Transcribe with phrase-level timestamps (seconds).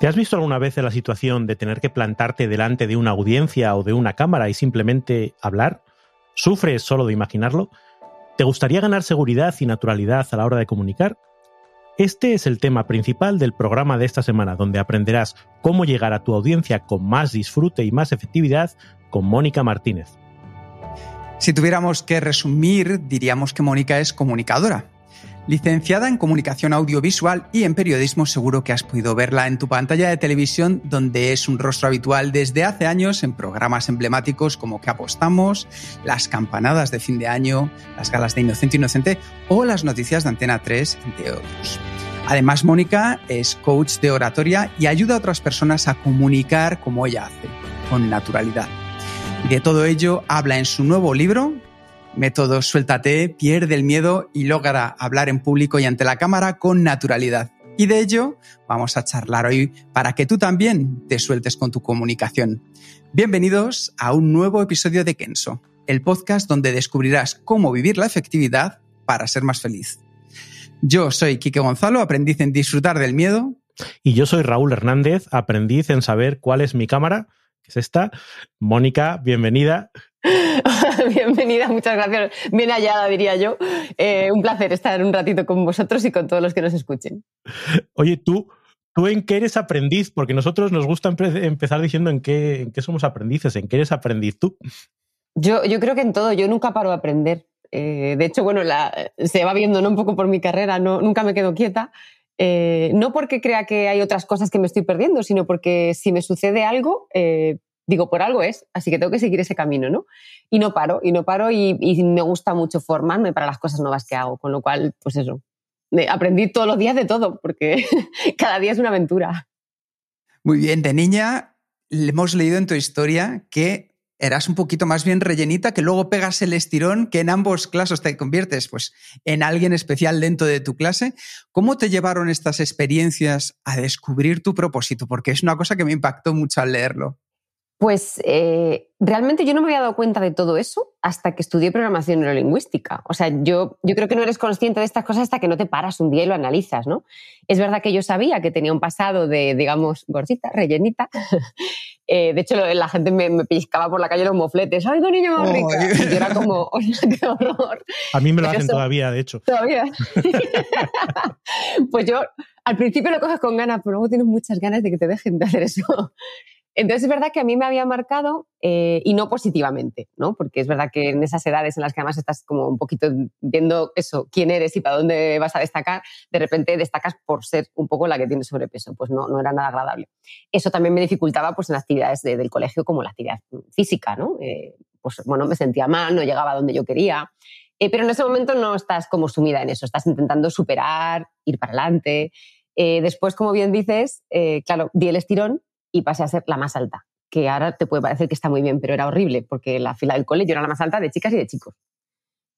[0.00, 3.10] ¿Te has visto alguna vez en la situación de tener que plantarte delante de una
[3.10, 5.82] audiencia o de una cámara y simplemente hablar?
[6.34, 7.68] ¿Sufres solo de imaginarlo?
[8.36, 11.18] ¿Te gustaría ganar seguridad y naturalidad a la hora de comunicar?
[11.98, 16.22] Este es el tema principal del programa de esta semana, donde aprenderás cómo llegar a
[16.22, 18.70] tu audiencia con más disfrute y más efectividad
[19.10, 20.16] con Mónica Martínez.
[21.40, 24.84] Si tuviéramos que resumir, diríamos que Mónica es comunicadora
[25.48, 30.10] Licenciada en Comunicación Audiovisual y en Periodismo, seguro que has podido verla en tu pantalla
[30.10, 34.90] de televisión, donde es un rostro habitual desde hace años en programas emblemáticos como Que
[34.90, 35.66] apostamos,
[36.04, 39.18] las campanadas de fin de año, las galas de Inocente Inocente
[39.48, 41.80] o las noticias de Antena 3, entre otros.
[42.26, 47.24] Además, Mónica es coach de oratoria y ayuda a otras personas a comunicar como ella
[47.24, 47.48] hace,
[47.88, 48.68] con naturalidad.
[49.48, 51.54] De todo ello habla en su nuevo libro,
[52.18, 56.82] Método Suéltate, pierde el miedo y logra hablar en público y ante la cámara con
[56.82, 57.52] naturalidad.
[57.76, 61.80] Y de ello vamos a charlar hoy para que tú también te sueltes con tu
[61.80, 62.60] comunicación.
[63.12, 68.80] Bienvenidos a un nuevo episodio de Kenso, el podcast donde descubrirás cómo vivir la efectividad
[69.06, 70.00] para ser más feliz.
[70.82, 73.54] Yo soy Quique Gonzalo, aprendiz en disfrutar del miedo.
[74.02, 77.28] Y yo soy Raúl Hernández, aprendiz en saber cuál es mi cámara,
[77.62, 78.10] que es esta.
[78.58, 79.92] Mónica, bienvenida.
[81.14, 82.32] Bienvenida, muchas gracias.
[82.50, 83.56] Bien hallada, diría yo.
[83.96, 87.24] Eh, un placer estar un ratito con vosotros y con todos los que nos escuchen.
[87.94, 88.48] Oye, tú,
[88.94, 90.10] ¿tú en qué eres aprendiz?
[90.10, 93.92] Porque nosotros nos gusta empezar diciendo en qué, en qué somos aprendices, en qué eres
[93.92, 94.56] aprendiz tú.
[95.36, 97.46] Yo, yo creo que en todo, yo nunca paro de aprender.
[97.70, 98.62] Eh, de hecho, bueno,
[99.18, 99.90] se va viendo ¿no?
[99.90, 101.92] un poco por mi carrera, no, nunca me quedo quieta.
[102.40, 106.12] Eh, no porque crea que hay otras cosas que me estoy perdiendo, sino porque si
[106.12, 107.08] me sucede algo,
[107.88, 110.06] digo, por algo es, así que tengo que seguir ese camino, ¿no?
[110.50, 114.06] Y no paro, y no paro, y, me gusta mucho formarme para las cosas nuevas
[114.06, 115.42] que hago, con lo cual, pues eso,
[116.08, 117.84] aprendí todos los días de todo, porque
[118.38, 119.48] cada día es una aventura.
[120.44, 121.56] Muy bien, de niña
[121.90, 123.88] hemos leído en tu historia que
[124.18, 128.02] eras un poquito más bien rellenita, que luego pegas el estirón, que en ambos casos
[128.02, 128.92] te conviertes pues,
[129.24, 131.14] en alguien especial dentro de tu clase.
[131.52, 135.06] ¿Cómo te llevaron estas experiencias a descubrir tu propósito?
[135.06, 137.18] Porque es una cosa que me impactó mucho al leerlo.
[137.78, 141.70] Pues eh, realmente yo no me había dado cuenta de todo eso hasta que estudié
[141.70, 143.02] programación neurolingüística.
[143.04, 145.56] O sea, yo, yo creo que no eres consciente de estas cosas hasta que no
[145.56, 147.04] te paras un día y lo analizas, ¿no?
[147.46, 151.08] Es verdad que yo sabía que tenía un pasado de, digamos, gordita, rellenita.
[152.10, 154.86] Eh, de hecho, la gente me, me, pellizcaba por la calle los mofletes.
[154.86, 155.92] ¡Ay, qué niño más rica!
[155.92, 156.70] y yo era como,
[157.20, 157.84] ¡qué horror!
[158.14, 159.40] A mí me lo hacen todavía, de hecho.
[159.40, 159.84] ¿Todavía?
[161.90, 162.22] pues yo
[162.64, 165.38] al principio lo coges con ganas, pero luego tienes muchas ganas de que te dejen
[165.38, 165.82] de hacer eso.
[166.78, 170.36] Entonces es verdad que a mí me había marcado eh, y no positivamente, ¿no?
[170.36, 173.08] Porque es verdad que en esas edades en las que además estás como un poquito
[173.40, 177.66] viendo eso, quién eres y para dónde vas a destacar, de repente destacas por ser
[177.74, 178.94] un poco la que tiene sobrepeso.
[178.94, 180.08] Pues no, no era nada agradable.
[180.52, 183.40] Eso también me dificultaba pues en actividades del colegio como la actividad
[183.74, 184.38] física, ¿no?
[184.40, 187.28] Eh, pues bueno, me sentía mal, no llegaba a donde yo quería.
[187.80, 191.58] Eh, pero en ese momento no estás como sumida en eso, estás intentando superar, ir
[191.58, 192.30] para adelante.
[192.76, 194.22] después, como bien dices,
[194.64, 195.60] claro, di el estirón
[195.92, 198.62] y pasé a ser la más alta, que ahora te puede parecer que está muy
[198.62, 201.10] bien, pero era horrible, porque la fila del cole yo era la más alta de
[201.10, 201.74] chicas y de chicos.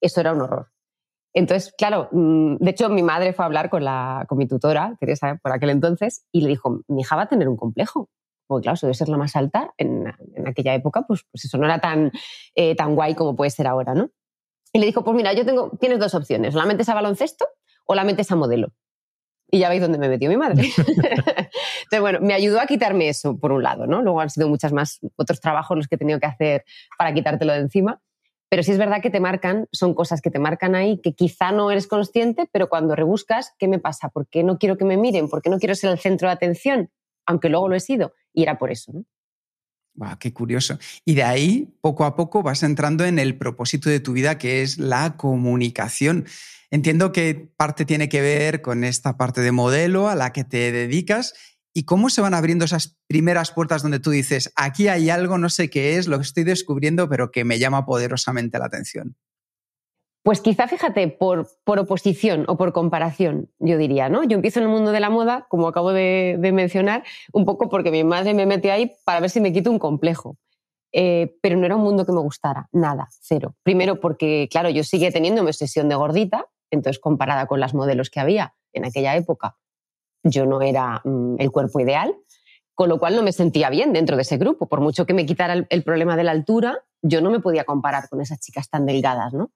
[0.01, 0.69] Eso era un horror.
[1.33, 4.97] Entonces, claro, mm, de hecho mi madre fue a hablar con, la, con mi tutora,
[4.99, 8.09] Teresa, por aquel entonces, y le dijo, mi hija va a tener un complejo.
[8.47, 11.57] Porque claro, eso debe ser la más alta en, en aquella época, pues, pues eso
[11.57, 12.11] no era tan,
[12.57, 14.11] eh, tan guay como puede ser ahora, ¿no?
[14.73, 17.47] Y le dijo, pues mira, yo tengo, tienes dos opciones, o la metes a baloncesto
[17.87, 18.73] o la metes a modelo.
[19.51, 20.63] Y ya veis dónde me metió mi madre.
[20.77, 24.01] Entonces, bueno, me ayudó a quitarme eso, por un lado, ¿no?
[24.03, 26.65] Luego han sido muchas más, otros trabajos los que he tenido que hacer
[26.97, 28.01] para quitártelo de encima.
[28.49, 31.53] Pero sí es verdad que te marcan, son cosas que te marcan ahí, que quizá
[31.53, 34.09] no eres consciente, pero cuando rebuscas, ¿qué me pasa?
[34.09, 35.29] ¿Por qué no quiero que me miren?
[35.29, 36.91] ¿Por qué no quiero ser el centro de atención?
[37.27, 38.13] Aunque luego lo he sido.
[38.33, 39.05] Y era por eso, ¿no?
[40.19, 40.79] Qué curioso.
[41.05, 44.63] Y de ahí, poco a poco, vas entrando en el propósito de tu vida, que
[44.63, 46.27] es la comunicación.
[46.71, 50.73] Entiendo que parte tiene que ver con esta parte de modelo a la que te
[50.73, 51.35] dedicas
[51.73, 55.49] y cómo se van abriendo esas primeras puertas donde tú dices, aquí hay algo, no
[55.49, 59.17] sé qué es, lo que estoy descubriendo, pero que me llama poderosamente la atención.
[60.23, 64.23] Pues quizá, fíjate, por, por, oposición o por comparación, yo diría, ¿no?
[64.25, 67.91] Yo empiezo en el mundo de la moda, como acabo de, mencionar, un poco porque
[67.91, 70.37] mi madre me mete ahí para ver si me quito un complejo.
[70.93, 73.55] Eh, pero no era un mundo que me gustara, nada, cero.
[73.63, 78.11] Primero porque, claro, yo sigue teniendo mi obsesión de gordita, entonces comparada con las modelos
[78.11, 79.57] que había en aquella época,
[80.23, 82.15] yo no era mm, el cuerpo ideal,
[82.75, 84.67] con lo cual no me sentía bien dentro de ese grupo.
[84.67, 88.09] Por mucho que me quitara el, problema de la altura, yo no me podía comparar
[88.09, 89.51] con esas chicas tan delgadas, ¿no?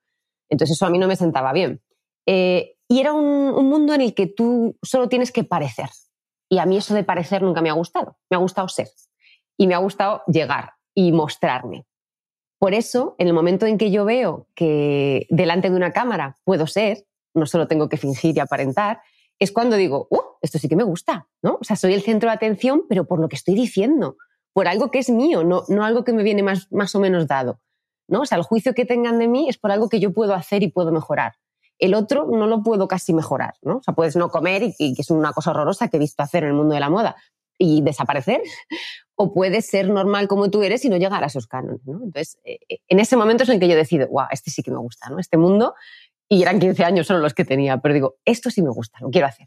[0.48, 1.82] Entonces eso a mí no me sentaba bien.
[2.26, 5.88] Eh, y era un, un, mundo en el que tú solo tienes que parecer.
[6.48, 8.16] Y a mí eso de parecer nunca me ha gustado.
[8.30, 8.88] Me ha gustado ser.
[9.56, 11.86] Y me ha gustado llegar y mostrarme.
[12.58, 16.66] Por eso, en el momento en que yo veo que delante de una cámara puedo
[16.66, 17.04] ser,
[17.34, 19.00] no solo tengo que fingir y aparentar,
[19.38, 21.58] es cuando digo, oh, esto sí que me gusta, ¿no?
[21.60, 24.16] O sea, soy el centro de atención, pero por lo que estoy diciendo,
[24.52, 27.26] por algo que es mío, no, no algo que me viene más, más o menos
[27.26, 27.60] dado,
[28.08, 28.22] ¿no?
[28.22, 30.62] O sea, el juicio que tengan de mí es por algo que yo puedo hacer
[30.62, 31.34] y puedo mejorar.
[31.78, 33.78] El otro no lo puedo casi mejorar, ¿no?
[33.78, 36.44] O sea, puedes no comer y, que es una cosa horrorosa que he visto hacer
[36.44, 37.16] en el mundo de la moda
[37.58, 38.42] y desaparecer,
[39.16, 42.02] o puedes ser normal como tú eres y no llegar a esos cánones, ¿no?
[42.02, 44.70] Entonces, eh, eh, en ese momento es en que yo decido, wow, este sí que
[44.70, 45.18] me gusta, ¿no?
[45.18, 45.74] Este mundo
[46.28, 49.10] y eran 15 años solo los que tenía, pero digo, esto sí me gusta, lo
[49.10, 49.46] quiero hacer.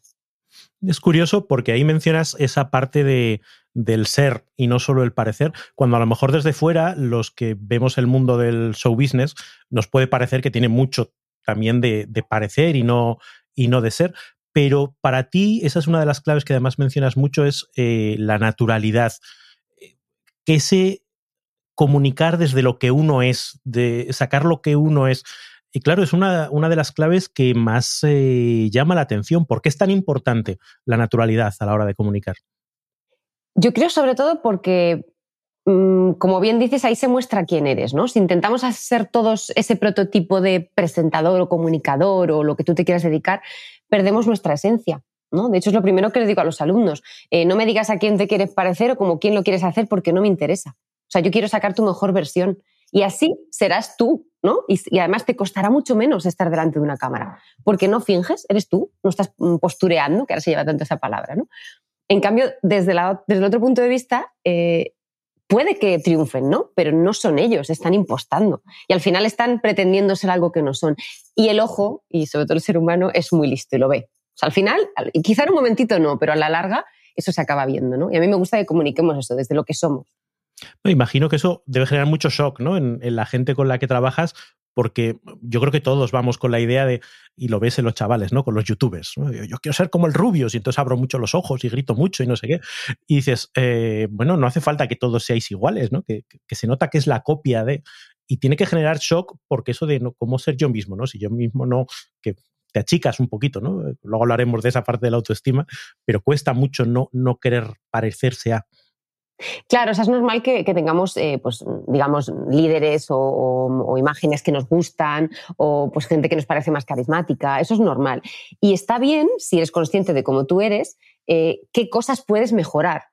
[0.81, 3.41] Es curioso porque ahí mencionas esa parte de,
[3.73, 7.55] del ser y no solo el parecer, cuando a lo mejor desde fuera los que
[7.59, 9.35] vemos el mundo del show business
[9.69, 11.13] nos puede parecer que tiene mucho
[11.45, 13.19] también de, parecer y no,
[13.55, 14.13] y no de ser,
[14.51, 18.15] pero para ti esa es una de las claves que además mencionas mucho, es eh,
[18.19, 19.13] la naturalidad,
[20.45, 21.03] que ese
[21.75, 25.23] comunicar desde lo que uno es, de sacar lo que uno es,
[25.77, 29.45] y claro, es una, una de las claves que más eh, llama la atención.
[29.45, 32.35] ¿Por qué es tan importante la naturalidad a la hora de comunicar?
[33.53, 35.05] Yo creo sobre todo porque,
[35.65, 38.07] mm, como bien dices, ahí se muestra quién eres, ¿no?
[38.07, 42.83] Si intentamos hacer todos ese prototipo de presentador o comunicador o lo que tú te
[42.83, 43.43] quieras dedicar,
[43.87, 45.03] perdemos nuestra esencia.
[45.29, 45.49] ¿no?
[45.49, 47.03] De hecho, es lo primero que les digo a los alumnos.
[47.29, 49.87] Eh, no me digas a quién te quieres parecer o como quién lo quieres hacer
[49.87, 50.75] porque no me interesa.
[50.75, 52.63] O sea, yo quiero sacar tu mejor versión.
[52.91, 54.61] Y así serás tú, ¿no?
[54.67, 58.69] Y, además te costará mucho menos estar delante de una cámara, porque no finges, eres
[58.69, 61.47] tú, no estás mm, postureando, que ahora se lleva tanto esa palabra, ¿no?
[62.07, 64.93] En cambio, desde, el otro punto de vista, eh,
[65.47, 66.71] puede que triunfen, ¿no?
[66.75, 68.61] Pero no son ellos, están impostando.
[68.87, 70.95] Y al final están pretendiendo ser algo que no son.
[71.35, 74.09] Y el ojo, y sobre todo el ser humano, es muy listo y lo ve.
[74.09, 74.79] O sea, al final,
[75.23, 76.85] quizá en un momentito no, pero a la larga
[77.15, 78.11] eso se acaba viendo, ¿no?
[78.11, 80.05] Y a mí me gusta que comuniquemos eso desde lo que somos.
[80.83, 82.77] Me imagino que eso debe generar mucho shock ¿no?
[82.77, 84.33] En, la gente con la que trabajas,
[84.73, 87.01] porque yo creo que todos vamos con la idea de,
[87.35, 88.43] y lo ves en los chavales, ¿no?
[88.43, 89.13] Con los youtubers.
[89.15, 92.23] Yo, quiero ser como el rubio, y entonces abro mucho los ojos y grito mucho
[92.23, 92.59] y no sé qué.
[93.07, 96.03] Y dices, eh, bueno, no hace falta que todos seáis iguales, ¿no?
[96.03, 97.83] Que, se nota que es la copia de.
[98.27, 101.07] Y tiene que generar shock porque eso de no, cómo ser yo mismo, ¿no?
[101.07, 101.87] Si yo mismo no,
[102.21, 102.35] que
[102.71, 103.81] te achicas un poquito, ¿no?
[104.03, 105.65] Luego hablaremos de esa parte de la autoestima,
[106.05, 108.67] pero cuesta mucho no, no querer parecerse a.
[109.67, 114.67] Claro, o sea, es normal que, tengamos, eh, pues, digamos, líderes o, imágenes que nos
[114.67, 117.59] gustan o pues, gente que nos parece más carismática.
[117.59, 118.21] Eso es normal.
[118.59, 120.97] Y está bien, si eres consciente de cómo tú eres,
[121.27, 123.03] eh, qué cosas puedes mejorar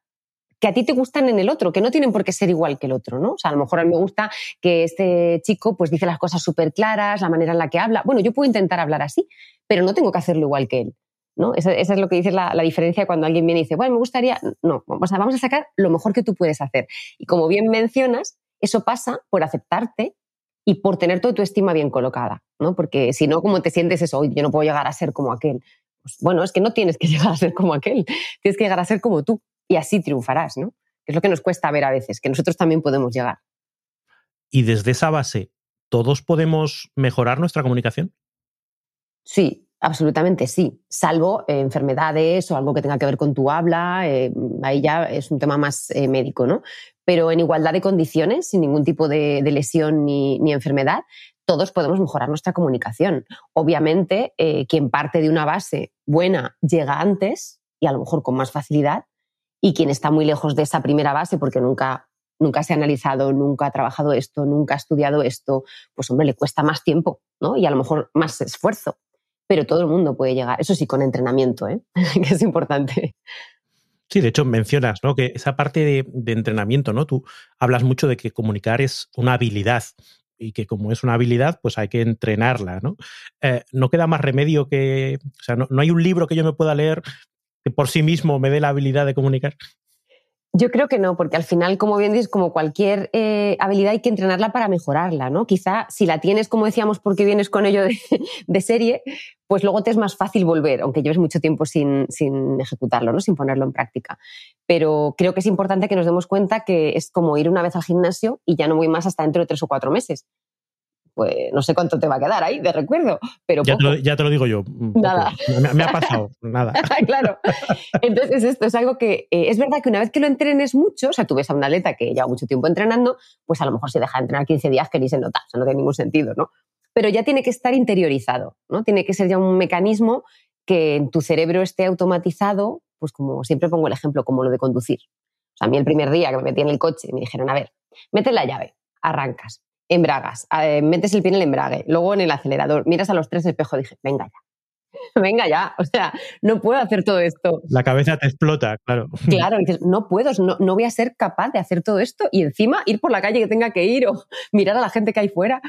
[0.61, 2.79] que a ti te gustan en el otro, que no tienen por qué ser igual
[2.79, 3.33] que el otro, ¿no?
[3.33, 4.31] O sea, a lo mejor a mí me gusta
[4.63, 8.01] que este chico pues dice las cosas súper claras, la manera en la que habla.
[8.07, 9.29] Bueno, yo puedo intentar hablar así,
[9.67, 10.95] pero no tengo que hacerlo igual que él.
[11.37, 11.55] ¿No?
[11.55, 14.41] Esa, es lo que dice la, diferencia cuando alguien viene y dice, bueno, me gustaría,
[14.63, 16.87] no, vamos a, vamos a sacar lo mejor que tú puedes hacer.
[17.19, 20.15] Y como bien mencionas, eso pasa por aceptarte
[20.65, 22.75] y por tener toda tu estima bien colocada, ¿no?
[22.75, 25.63] Porque si no, como te sientes eso, yo no puedo llegar a ser como aquel.
[26.03, 28.05] Pues, bueno, es que no tienes que llegar a ser como aquel,
[28.41, 30.71] tienes que llegar a ser como tú y así triunfarás, ¿no?
[31.05, 33.39] Que es lo que nos cuesta ver a veces, que nosotros también podemos llegar.
[34.51, 35.51] Y desde esa base,
[35.89, 38.15] ¿todos podemos mejorar nuestra comunicación?
[39.25, 44.09] Sí, Absolutamente sí, salvo eh, enfermedades o algo que tenga que ver con tu habla,
[44.09, 46.63] eh, ahí ya es un tema más eh, médico, ¿no?
[47.05, 51.01] Pero en igualdad de condiciones, sin ningún tipo de, lesión ni, enfermedad,
[51.45, 53.27] todos podemos mejorar nuestra comunicación.
[53.53, 54.33] Obviamente,
[54.71, 59.05] quien parte de una base buena llega antes y a lo mejor con más facilidad,
[59.61, 62.09] y quien está muy lejos de esa primera base porque nunca
[62.41, 65.65] nunca se ha analizado, nunca ha trabajado esto, nunca ha estudiado esto,
[65.95, 67.57] pues hombre, le cuesta más tiempo, ¿no?
[67.57, 68.97] Y a lo mejor más esfuerzo
[69.47, 70.61] pero todo el mundo puede llegar.
[70.61, 71.81] Eso sí, con entrenamiento, ¿eh?
[72.15, 73.15] que es importante.
[74.11, 75.15] Sí, de hecho mencionas ¿no?
[75.15, 77.07] que esa parte de, entrenamiento, ¿no?
[77.07, 77.25] Tú
[77.59, 79.83] hablas mucho de que comunicar es una habilidad
[80.39, 82.97] y que como es una habilidad, pues hay que entrenarla, ¿no?
[83.41, 86.53] Eh, no queda más remedio que, o sea, no, hay un libro que yo me
[86.53, 87.03] pueda leer
[87.65, 89.57] que por sí mismo me dé la habilidad de comunicar.
[90.57, 93.99] Yo creo que no, porque al final, como bien dices, como cualquier eh, habilidad hay
[93.99, 95.49] que entrenarla para mejorarla, ¿no?
[95.49, 97.83] Quizá si la tienes, como decíamos, porque vienes con ello
[98.47, 99.03] de, serie,
[99.49, 103.19] pues luego te es más fácil volver, aunque lleves mucho tiempo sin, sin, ejecutarlo, ¿no?
[103.19, 104.17] Sin ponerlo en práctica.
[104.65, 107.75] Pero creo que es importante que nos demos cuenta que es como ir una vez
[107.75, 110.25] al gimnasio y ya no voy más hasta dentro de tres o cuatro meses
[111.15, 113.77] pues no sé cuánto te va a quedar ahí de recuerdo, pero ya,
[114.17, 114.65] te lo, digo yo.
[114.67, 115.33] Nada.
[115.75, 116.73] Me, ha pasado, nada.
[117.07, 117.39] claro.
[118.03, 121.11] Entonces esto es algo que eh, es verdad que una vez que lo entrenes mucho,
[121.11, 123.17] o sea, tú ves a un atleta que lleva mucho tiempo entrenando,
[123.47, 125.51] pues a lo mejor se deja de entrenar 15 días que ni se nota, o
[125.51, 126.51] sea, no tiene ningún sentido, ¿no?
[126.93, 128.83] Pero ya tiene que estar interiorizado, ¿no?
[128.83, 130.25] Tiene que ser ya un mecanismo
[130.67, 134.59] que en tu cerebro esté automatizado, pues como siempre pongo el ejemplo, como lo de
[134.59, 134.99] conducir.
[135.55, 137.49] O sea, a mí el primer día que me metí en el coche me dijeron,
[137.51, 137.73] a ver,
[138.11, 142.31] mete la llave, arrancas embragas, eh, metes el pie en el embrague, luego en el
[142.31, 144.41] acelerador, miras a los tres espejos, dije, venga ya,
[145.21, 146.13] venga ya, o sea,
[146.43, 147.63] no puedo hacer todo esto.
[147.69, 149.09] La cabeza te explota, claro.
[149.29, 152.43] Claro, dices, no puedo, no, no voy a ser capaz de hacer todo esto y
[152.43, 155.21] encima ir por la calle que tenga que ir o mirar a la gente que
[155.21, 155.61] hay fuera.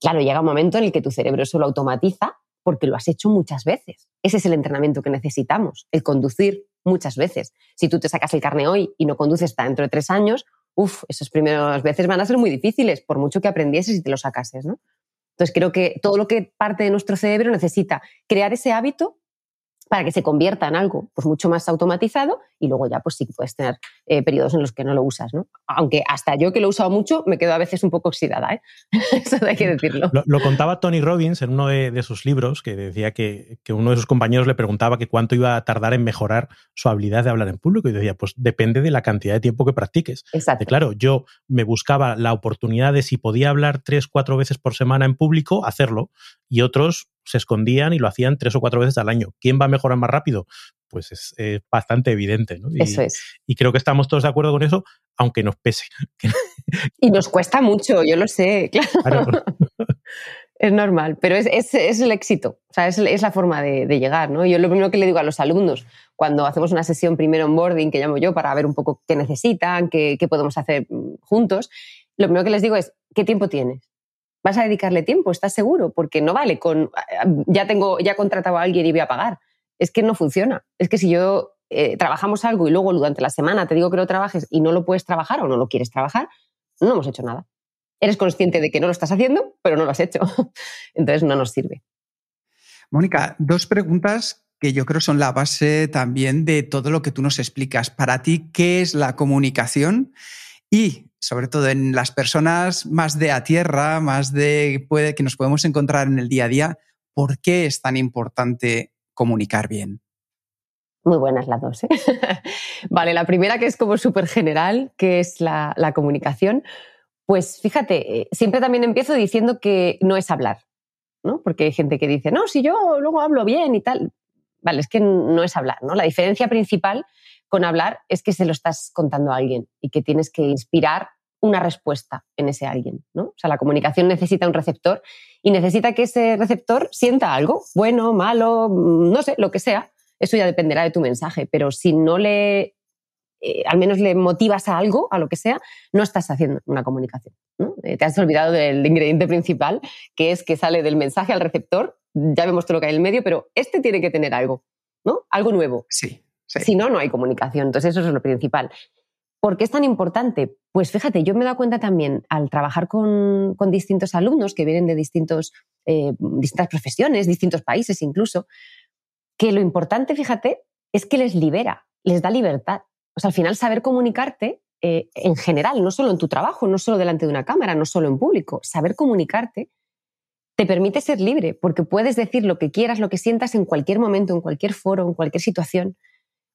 [0.00, 3.06] Claro, llega un momento en el que tu cerebro eso lo automatiza porque lo has
[3.06, 4.08] hecho muchas veces.
[4.22, 7.52] Ese es el entrenamiento que necesitamos, el conducir muchas veces.
[7.76, 10.44] Si tú te sacas el carne hoy y no conduces hasta dentro de tres años,
[10.76, 14.10] uff, esas primeras veces van a ser muy difíciles, por mucho que aprendieses y te
[14.10, 14.78] lo sacases, ¿no?
[15.32, 19.18] Entonces creo que todo lo que parte de nuestro cerebro necesita crear ese hábito
[19.88, 23.26] para que se convierta en algo pues, mucho más automatizado y luego ya pues sí
[23.26, 25.32] puedes tener eh, periodos en los que no lo usas.
[25.32, 25.46] ¿no?
[25.66, 28.54] Aunque hasta yo que lo he usado mucho me quedo a veces un poco oxidada,
[28.54, 28.60] ¿eh?
[29.12, 30.10] eso hay que decirlo.
[30.12, 34.06] Lo, contaba Tony Robbins en uno de, sus libros que decía que, uno de sus
[34.06, 37.58] compañeros le preguntaba que cuánto iba a tardar en mejorar su habilidad de hablar en
[37.58, 40.24] público y decía pues depende de la cantidad de tiempo que practiques.
[40.32, 40.64] Exacto.
[40.66, 45.04] claro, yo me buscaba la oportunidad de si podía hablar tres, cuatro veces por semana
[45.04, 46.10] en público, hacerlo
[46.48, 49.28] y otros se escondían y lo hacían tres o cuatro veces al año.
[49.40, 50.46] ¿Quién va a mejorar más rápido?
[50.88, 52.58] Pues es bastante evidente.
[52.58, 52.68] ¿no?
[52.70, 53.20] Y, eso es.
[53.46, 54.84] Y creo que estamos todos de acuerdo con eso,
[55.16, 55.84] aunque nos pese.
[57.00, 58.70] y nos cuesta mucho, yo lo sé,
[59.02, 59.26] claro.
[60.58, 64.30] es normal, pero es, es, el éxito, o sea, es, es la forma de, llegar.
[64.30, 64.46] ¿no?
[64.46, 67.56] Yo lo primero que le digo a los alumnos, cuando hacemos una sesión primero en
[67.56, 71.16] boarding, que llamo yo, para ver un poco qué necesitan, qué, qué podemos hacer mm,
[71.20, 71.70] juntos,
[72.16, 73.90] lo primero que les digo es, ¿qué tiempo tienes?
[74.46, 75.90] Vas a dedicarle tiempo, ¿estás seguro?
[75.90, 76.92] Porque no vale con,
[77.48, 79.40] ya tengo, ya he contratado a alguien y voy a pagar.
[79.80, 80.64] Es que no funciona.
[80.78, 83.96] Es que si yo eh, trabajamos algo y luego durante la semana te digo que
[83.96, 86.28] lo trabajes y no lo puedes trabajar o no lo quieres trabajar,
[86.80, 87.44] no hemos hecho nada.
[87.98, 90.20] Eres consciente de que no lo estás haciendo, pero no lo has hecho.
[90.94, 91.82] Entonces no nos sirve.
[92.92, 97.20] Mónica, dos preguntas que yo creo son la base también de todo lo que tú
[97.20, 97.90] nos explicas.
[97.90, 100.12] Para ti, ¿qué es la comunicación?
[100.70, 105.36] Y sobre todo en las personas más de a tierra, más de puede, que nos
[105.36, 106.78] podemos encontrar en el día a día,
[107.14, 110.00] ¿por qué es tan importante comunicar bien?
[111.04, 111.84] Muy buenas las dos.
[111.84, 111.88] ¿eh?
[112.90, 116.64] vale, la primera que es como súper general, que es la, comunicación.
[117.26, 120.64] Pues fíjate, eh, siempre también empiezo diciendo que no es hablar,
[121.22, 121.42] ¿no?
[121.42, 124.12] Porque hay gente que dice, no, si yo luego hablo bien y tal.
[124.62, 125.94] Vale, es que no es hablar, ¿no?
[125.94, 127.06] La diferencia principal
[127.48, 131.08] con hablar es que se lo estás contando a alguien y que tienes que inspirar
[131.40, 133.04] una respuesta en ese alguien.
[133.14, 133.24] ¿no?
[133.24, 135.02] O sea, la comunicación necesita un receptor
[135.42, 139.90] y necesita que ese receptor sienta algo, bueno, malo, mm, no sé, lo que sea.
[140.18, 142.74] Eso ya dependerá de tu mensaje, pero si no le,
[143.40, 145.60] eh, al menos le motivas a algo, a lo que sea,
[145.92, 147.34] no estás haciendo una comunicación.
[147.82, 149.80] Eh, te has olvidado del ingrediente principal,
[150.14, 152.96] que es que sale del mensaje al receptor, ya vemos todo lo que hay en
[152.96, 154.64] el medio, pero este tiene que tener algo,
[155.04, 155.26] ¿no?
[155.30, 155.86] Algo nuevo.
[155.90, 156.25] Sí.
[156.60, 157.68] Si no, no hay comunicación.
[157.68, 158.70] Entonces, eso es lo principal.
[159.40, 160.56] ¿Por qué es tan importante?
[160.72, 164.86] Pues fíjate, yo me he dado cuenta también al trabajar con, distintos alumnos que vienen
[164.86, 165.52] de distintos,
[165.84, 168.46] eh, distintas profesiones, distintos países incluso,
[169.38, 172.82] que lo importante, fíjate, es que les libera, les da libertad.
[173.14, 176.78] O sea, al final saber comunicarte eh, en general, no solo en tu trabajo, no
[176.78, 179.70] solo delante de una cámara, no solo en público, saber comunicarte
[180.56, 183.98] te permite ser libre, porque puedes decir lo que quieras, lo que sientas en cualquier
[183.98, 185.96] momento, en cualquier foro, en cualquier situación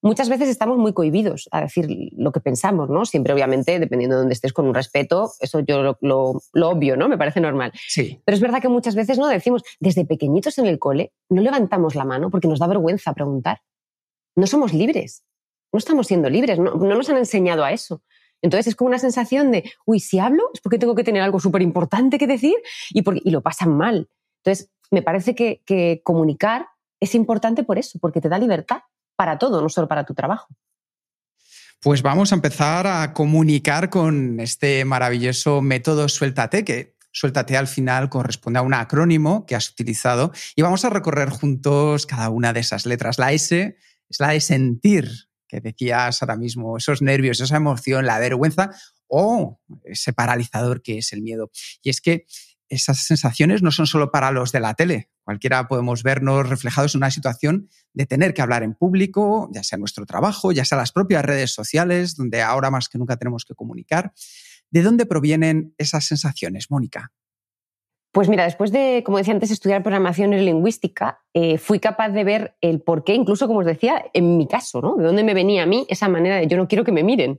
[0.02, 3.06] muchas veces estamos muy cohibidos a decir lo que pensamos, ¿no?
[3.06, 7.08] Siempre, obviamente, dependiendo de dónde estés, con un respeto, eso yo lo, obvio, ¿no?
[7.08, 7.72] Me parece normal.
[7.88, 8.20] Sí.
[8.26, 11.96] Pero es verdad que muchas veces no decimos, desde pequeñitos en el cole, no levantamos
[11.96, 13.62] la mano porque nos da vergüenza preguntar.
[14.36, 15.24] No somos libres,
[15.72, 18.02] no estamos siendo libres, no, nos han enseñado a eso.
[18.42, 21.40] Entonces es como una sensación de, uy, si hablo es porque tengo que tener algo
[21.40, 22.56] súper importante que decir
[22.90, 24.10] y, y lo pasan mal.
[24.44, 26.68] Entonces, me parece que, que comunicar
[27.00, 28.82] es importante por eso, porque te da libertad
[29.22, 30.48] para todo, no solo para tu trabajo.
[31.80, 38.10] Pues vamos a empezar a comunicar con este maravilloso método Suéltate, que Suéltate al final
[38.10, 42.62] corresponde a un acrónimo que has utilizado y vamos a recorrer juntos cada una de
[42.62, 43.20] esas letras.
[43.20, 43.78] La S
[44.10, 45.08] es la de sentir,
[45.48, 48.72] que decías ahora mismo, esos nervios, esa emoción, la vergüenza
[49.06, 51.52] o ese paralizador que es el miedo.
[51.84, 52.26] Y es que
[52.72, 55.10] esas sensaciones no son solo para los de la tele.
[55.26, 59.78] Cualquiera podemos vernos reflejados en una situación de tener que hablar en público, ya sea
[59.78, 63.56] nuestro trabajo, ya sea las propias redes sociales, donde ahora más que nunca tenemos que
[63.56, 64.14] comunicar.
[64.70, 67.12] ¿De dónde provienen esas sensaciones, Mónica?
[68.14, 72.24] Pues mira, después de, como decía antes, estudiar programación y lingüística, eh, fui capaz de
[72.24, 74.96] ver el por qué, incluso como os decía, en mi caso, ¿no?
[74.96, 77.38] De dónde me venía a mí esa manera de yo no quiero que me miren.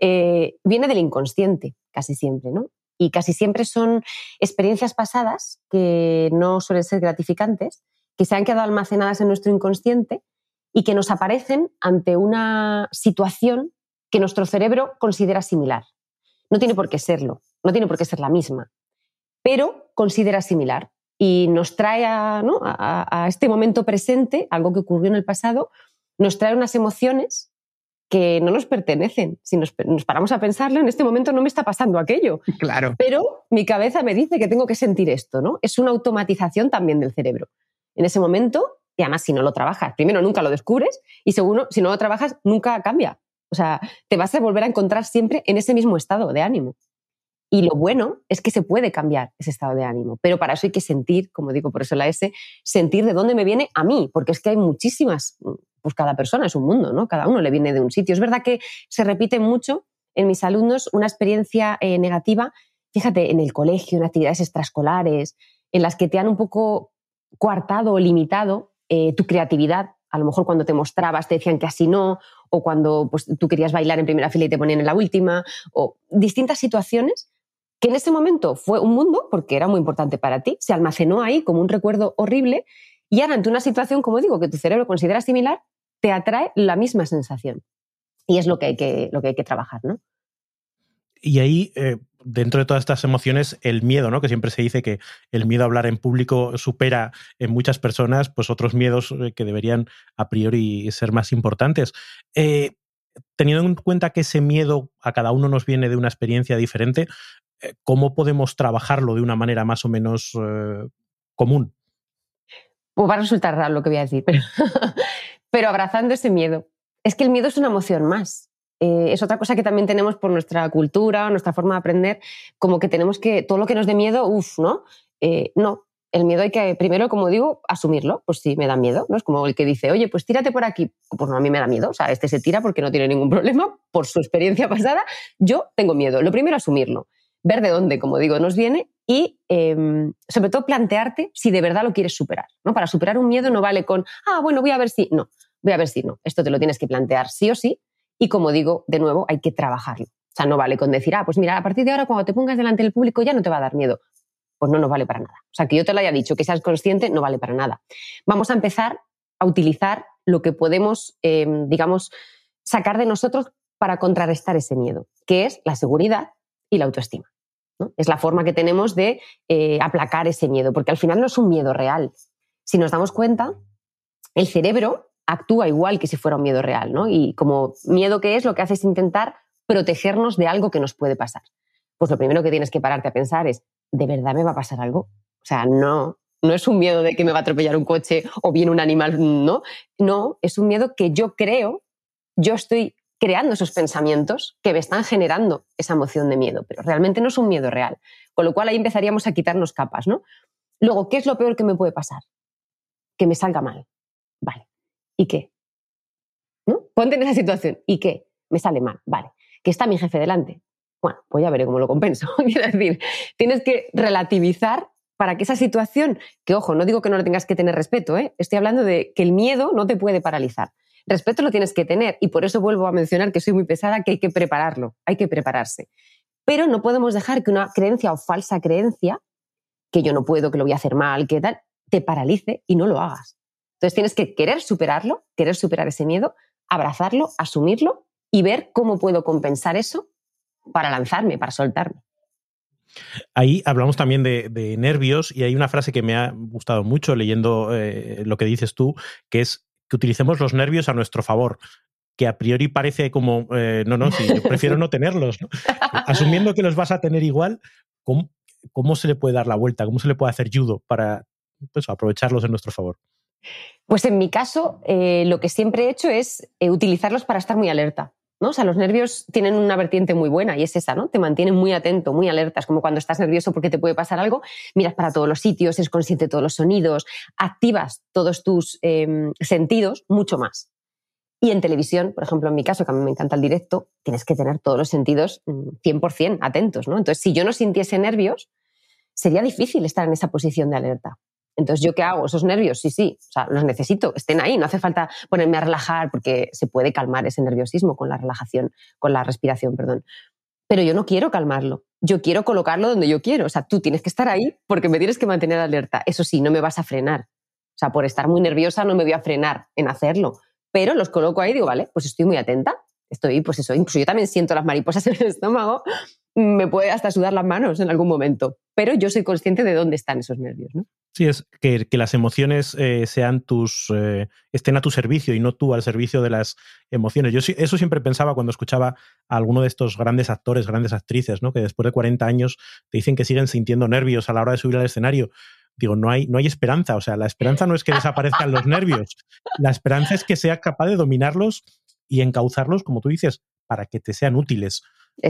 [0.00, 2.70] Eh, viene del inconsciente, casi siempre, ¿no?
[2.98, 4.02] Y casi siempre son
[4.40, 7.82] experiencias pasadas que no suelen ser gratificantes,
[8.16, 10.22] que se han quedado almacenadas en nuestro inconsciente
[10.72, 13.72] y que nos aparecen ante una situación
[14.10, 15.84] que nuestro cerebro considera similar.
[16.50, 18.72] No tiene por qué serlo, no tiene por qué ser la misma,
[19.42, 25.24] pero considera similar y nos trae a, este momento presente, algo que ocurrió en el
[25.24, 25.70] pasado,
[26.16, 27.52] nos trae unas emociones
[28.08, 29.38] que no nos pertenecen.
[29.42, 29.72] Si nos,
[30.04, 32.40] paramos a pensarlo, en este momento no me está pasando aquello.
[32.58, 32.94] Claro.
[32.98, 35.58] Pero mi cabeza me dice que tengo que sentir esto, ¿no?
[35.62, 37.48] Es una automatización también del cerebro.
[37.94, 41.68] En ese momento, y además si no lo trabajas, primero nunca lo descubres y segundo,
[41.70, 43.20] si no lo trabajas, nunca cambia.
[43.50, 46.74] O sea, te vas a volver a encontrar siempre en ese mismo estado de ánimo.
[47.50, 50.66] Y lo bueno es que se puede cambiar ese estado de ánimo, pero para eso
[50.66, 53.84] hay que sentir, como digo por eso la S, sentir de dónde me viene a
[53.84, 55.38] mí, porque es que hay muchísimas,
[55.80, 57.08] pues cada persona es un mundo, ¿no?
[57.08, 58.12] Cada uno le viene de un sitio.
[58.12, 62.52] Es verdad que se repite mucho en mis alumnos una experiencia eh, negativa,
[62.92, 65.36] fíjate, en el colegio, en actividades extraescolares,
[65.72, 66.92] en las que te han un poco
[67.38, 69.90] coartado o limitado eh, tu creatividad.
[70.10, 72.18] A lo mejor cuando te mostrabas te decían que así no,
[72.50, 75.44] o cuando pues, tú querías bailar en primera fila y te ponían en la última,
[75.72, 77.27] o distintas situaciones
[77.80, 81.22] que en ese momento fue un mundo, porque era muy importante para ti, se almacenó
[81.22, 82.64] ahí como un recuerdo horrible,
[83.10, 85.62] y ahora ante una situación, como digo, que tu cerebro considera similar,
[86.00, 87.62] te atrae la misma sensación.
[88.26, 90.00] Y es lo que hay que, lo que, hay que trabajar, ¿no?
[91.20, 94.20] Y ahí, eh, dentro de todas estas emociones, el miedo, ¿no?
[94.20, 94.98] Que siempre se dice que
[95.32, 99.44] el miedo a hablar en público supera en muchas personas, pues otros miedos eh, que
[99.44, 101.92] deberían a priori ser más importantes.
[102.34, 102.76] Eh,
[103.36, 107.08] teniendo en cuenta que ese miedo a cada uno nos viene de una experiencia diferente,
[107.84, 110.88] ¿cómo podemos trabajarlo de una manera más o menos eh,
[111.34, 111.74] común?
[112.94, 116.66] Pues va a resultar raro lo que voy a decir, pero, abrazando ese miedo.
[117.04, 118.50] Es que el miedo es una emoción más.
[118.80, 122.20] Eh, es otra cosa que también tenemos por nuestra cultura, nuestra forma de aprender,
[122.58, 124.84] como que tenemos que, todo lo que nos dé miedo, uff, ¿no?
[125.56, 128.22] no, el miedo hay que, primero, como digo, asumirlo.
[128.24, 129.16] Pues sí, me da miedo, ¿no?
[129.16, 130.90] Es como el que dice, oye, pues tírate por aquí.
[131.10, 131.90] Pues no, a mí me da miedo.
[131.90, 133.78] O sea, este se tira porque no tiene ningún problema.
[133.90, 135.04] Por su experiencia pasada,
[135.38, 136.22] yo tengo miedo.
[136.22, 137.08] Lo primero, asumirlo.
[137.42, 141.82] Ver de dónde, como digo, nos viene y, em, sobre todo, plantearte si de verdad
[141.84, 142.46] lo quieres superar.
[142.64, 142.74] ¿no?
[142.74, 145.08] Para superar un miedo no vale con, ah, bueno, voy a ver si.
[145.12, 145.28] No,
[145.62, 146.18] voy a ver si no.
[146.24, 147.80] Esto te lo tienes que plantear sí o sí.
[148.18, 150.06] Y, como digo, de nuevo, hay que trabajarlo.
[150.06, 152.34] O sea, no vale con decir, ah, pues mira, a partir de ahora, cuando te
[152.34, 154.00] pongas delante del público, ya no te va a dar miedo
[154.58, 155.34] pues no nos vale para nada.
[155.44, 157.80] O sea, que yo te lo haya dicho, que seas consciente, no vale para nada.
[158.26, 159.00] Vamos a empezar
[159.38, 162.10] a utilizar lo que podemos, em, digamos,
[162.64, 163.46] sacar de nosotros
[163.78, 166.30] para contrarrestar ese miedo, que es la seguridad
[166.70, 167.24] y la autoestima.
[167.96, 171.38] Es la forma que tenemos de eh, aplacar ese miedo, porque al final no es
[171.38, 172.12] un miedo real.
[172.64, 173.54] Si nos damos cuenta,
[174.34, 177.08] el cerebro actúa igual que si fuera un miedo real, ¿no?
[177.08, 180.94] Y como miedo que es, lo que hace es intentar protegernos de algo que nos
[180.94, 181.42] puede pasar.
[181.98, 184.54] Pues lo primero que tienes que pararte a pensar es, ¿de verdad me va a
[184.54, 185.00] pasar algo?
[185.00, 188.24] O sea, no, no es un miedo de que me va a atropellar un coche
[188.42, 189.62] o viene un animal, no.
[189.98, 191.82] No, es un miedo que yo creo,
[192.36, 197.20] yo estoy creando esos pensamientos que me están generando esa emoción de miedo, pero realmente
[197.20, 197.98] no es un miedo real.
[198.34, 200.22] Con lo cual ahí empezaríamos a quitarnos capas, ¿no?
[200.80, 202.22] Luego, ¿qué es lo peor que me puede pasar?
[203.16, 203.86] Que me salga mal.
[204.40, 204.68] Vale.
[205.16, 205.52] ¿Y qué?
[206.66, 206.86] ¿No?
[206.94, 207.80] Ponte en esa situación.
[207.86, 208.28] ¿Y qué?
[208.50, 209.00] Me sale mal.
[209.04, 209.32] Vale.
[209.62, 210.62] Que está mi jefe delante.
[211.02, 212.28] Bueno, pues ya veré cómo lo compenso.
[212.36, 213.00] Quiero decir,
[213.36, 217.44] tienes que relativizar para que esa situación, que ojo, no digo que no le tengas
[217.44, 218.34] que tener respeto, ¿eh?
[218.38, 220.70] estoy hablando de que el miedo no te puede paralizar.
[221.08, 224.02] Respeto lo tienes que tener y por eso vuelvo a mencionar que soy muy pesada,
[224.02, 225.88] que hay que prepararlo, hay que prepararse.
[226.44, 229.18] Pero no podemos dejar que una creencia o falsa creencia,
[229.90, 232.76] que yo no puedo, que lo voy a hacer mal, que tal, te paralice y
[232.76, 233.38] no lo hagas.
[233.76, 236.34] Entonces tienes que querer superarlo, querer superar ese miedo,
[236.68, 240.10] abrazarlo, asumirlo y ver cómo puedo compensar eso
[240.74, 242.02] para lanzarme, para soltarme.
[243.34, 247.74] Ahí hablamos también de, nervios y hay una frase que me ha gustado mucho leyendo
[247.74, 248.94] eh, lo que dices tú,
[249.30, 251.58] que es que utilicemos los nervios a nuestro favor
[252.18, 255.38] que a priori parece como, eh, no, no, sí, yo prefiero no tenerlos.
[255.92, 257.60] Asumiendo que los vas a tener igual,
[258.02, 259.84] ¿cómo, se le puede dar la vuelta?
[259.84, 261.26] ¿Cómo se le puede hacer judo para
[261.72, 262.98] pues, aprovecharlos en nuestro favor?
[263.86, 267.56] Pues en mi caso, eh, lo que siempre he hecho es eh, utilizarlos para estar
[267.56, 268.12] muy alerta.
[268.40, 268.50] ¿No?
[268.50, 271.08] O sea, los nervios tienen una vertiente muy buena y es esa, ¿no?
[271.08, 272.60] Te mantienen muy atento, muy alerta.
[272.60, 274.42] Es como cuando estás nervioso porque te puede pasar algo,
[274.74, 279.32] miras para todos los sitios, eres consciente de todos los sonidos, activas todos tus em,
[279.40, 280.70] sentidos mucho más.
[281.40, 283.88] Y en televisión, por ejemplo, en mi caso, que a mí me encanta el directo,
[284.02, 286.98] tienes que tener todos los sentidos 100% mm, atentos, ¿no?
[286.98, 288.50] Entonces, si yo no sintiese nervios,
[289.14, 291.18] sería difícil estar en esa posición de alerta.
[291.58, 292.24] Entonces, ¿yo qué hago?
[292.26, 295.60] Esos nervios, sí, sí, o sea, los necesito, estén ahí, no hace falta ponerme a
[295.60, 300.04] relajar porque se puede calmar ese nerviosismo con la relajación, con la respiración, perdón.
[300.68, 303.46] Pero yo no quiero calmarlo, yo quiero colocarlo donde yo quiero.
[303.46, 306.02] O sea, tú tienes que estar ahí porque me tienes que mantener alerta.
[306.06, 307.22] Eso sí, no me vas a frenar.
[307.22, 310.40] O sea, por estar muy nerviosa no me voy a frenar en hacerlo
[310.72, 312.76] pero los coloco ahí y digo, vale, pues estoy muy atenta,
[313.10, 315.82] estoy, pues eso, incluso yo también siento las mariposas en el estómago,
[316.34, 319.96] me puede hasta sudar las manos en algún momento, pero yo soy consciente de dónde
[319.96, 320.84] están esos nervios, ¿no?
[321.18, 325.52] Sí, es que, las emociones eh, sean tus, eh, estén a tu servicio y no
[325.52, 326.54] tú al servicio de las
[326.92, 327.32] emociones.
[327.32, 328.94] Yo eso siempre pensaba cuando escuchaba
[329.28, 331.52] a alguno de estos grandes actores, grandes actrices, ¿no?
[331.52, 332.56] que después de 40 años
[332.88, 335.30] te dicen que siguen sintiendo nervios a la hora de subir al escenario
[335.76, 336.94] digo, no hay, no hay esperanza.
[336.94, 339.16] O sea, la esperanza no es que desaparezcan los nervios.
[339.58, 341.64] La esperanza es que seas capaz de dominarlos
[342.06, 344.82] y encauzarlos, como tú dices, para que te sean útiles.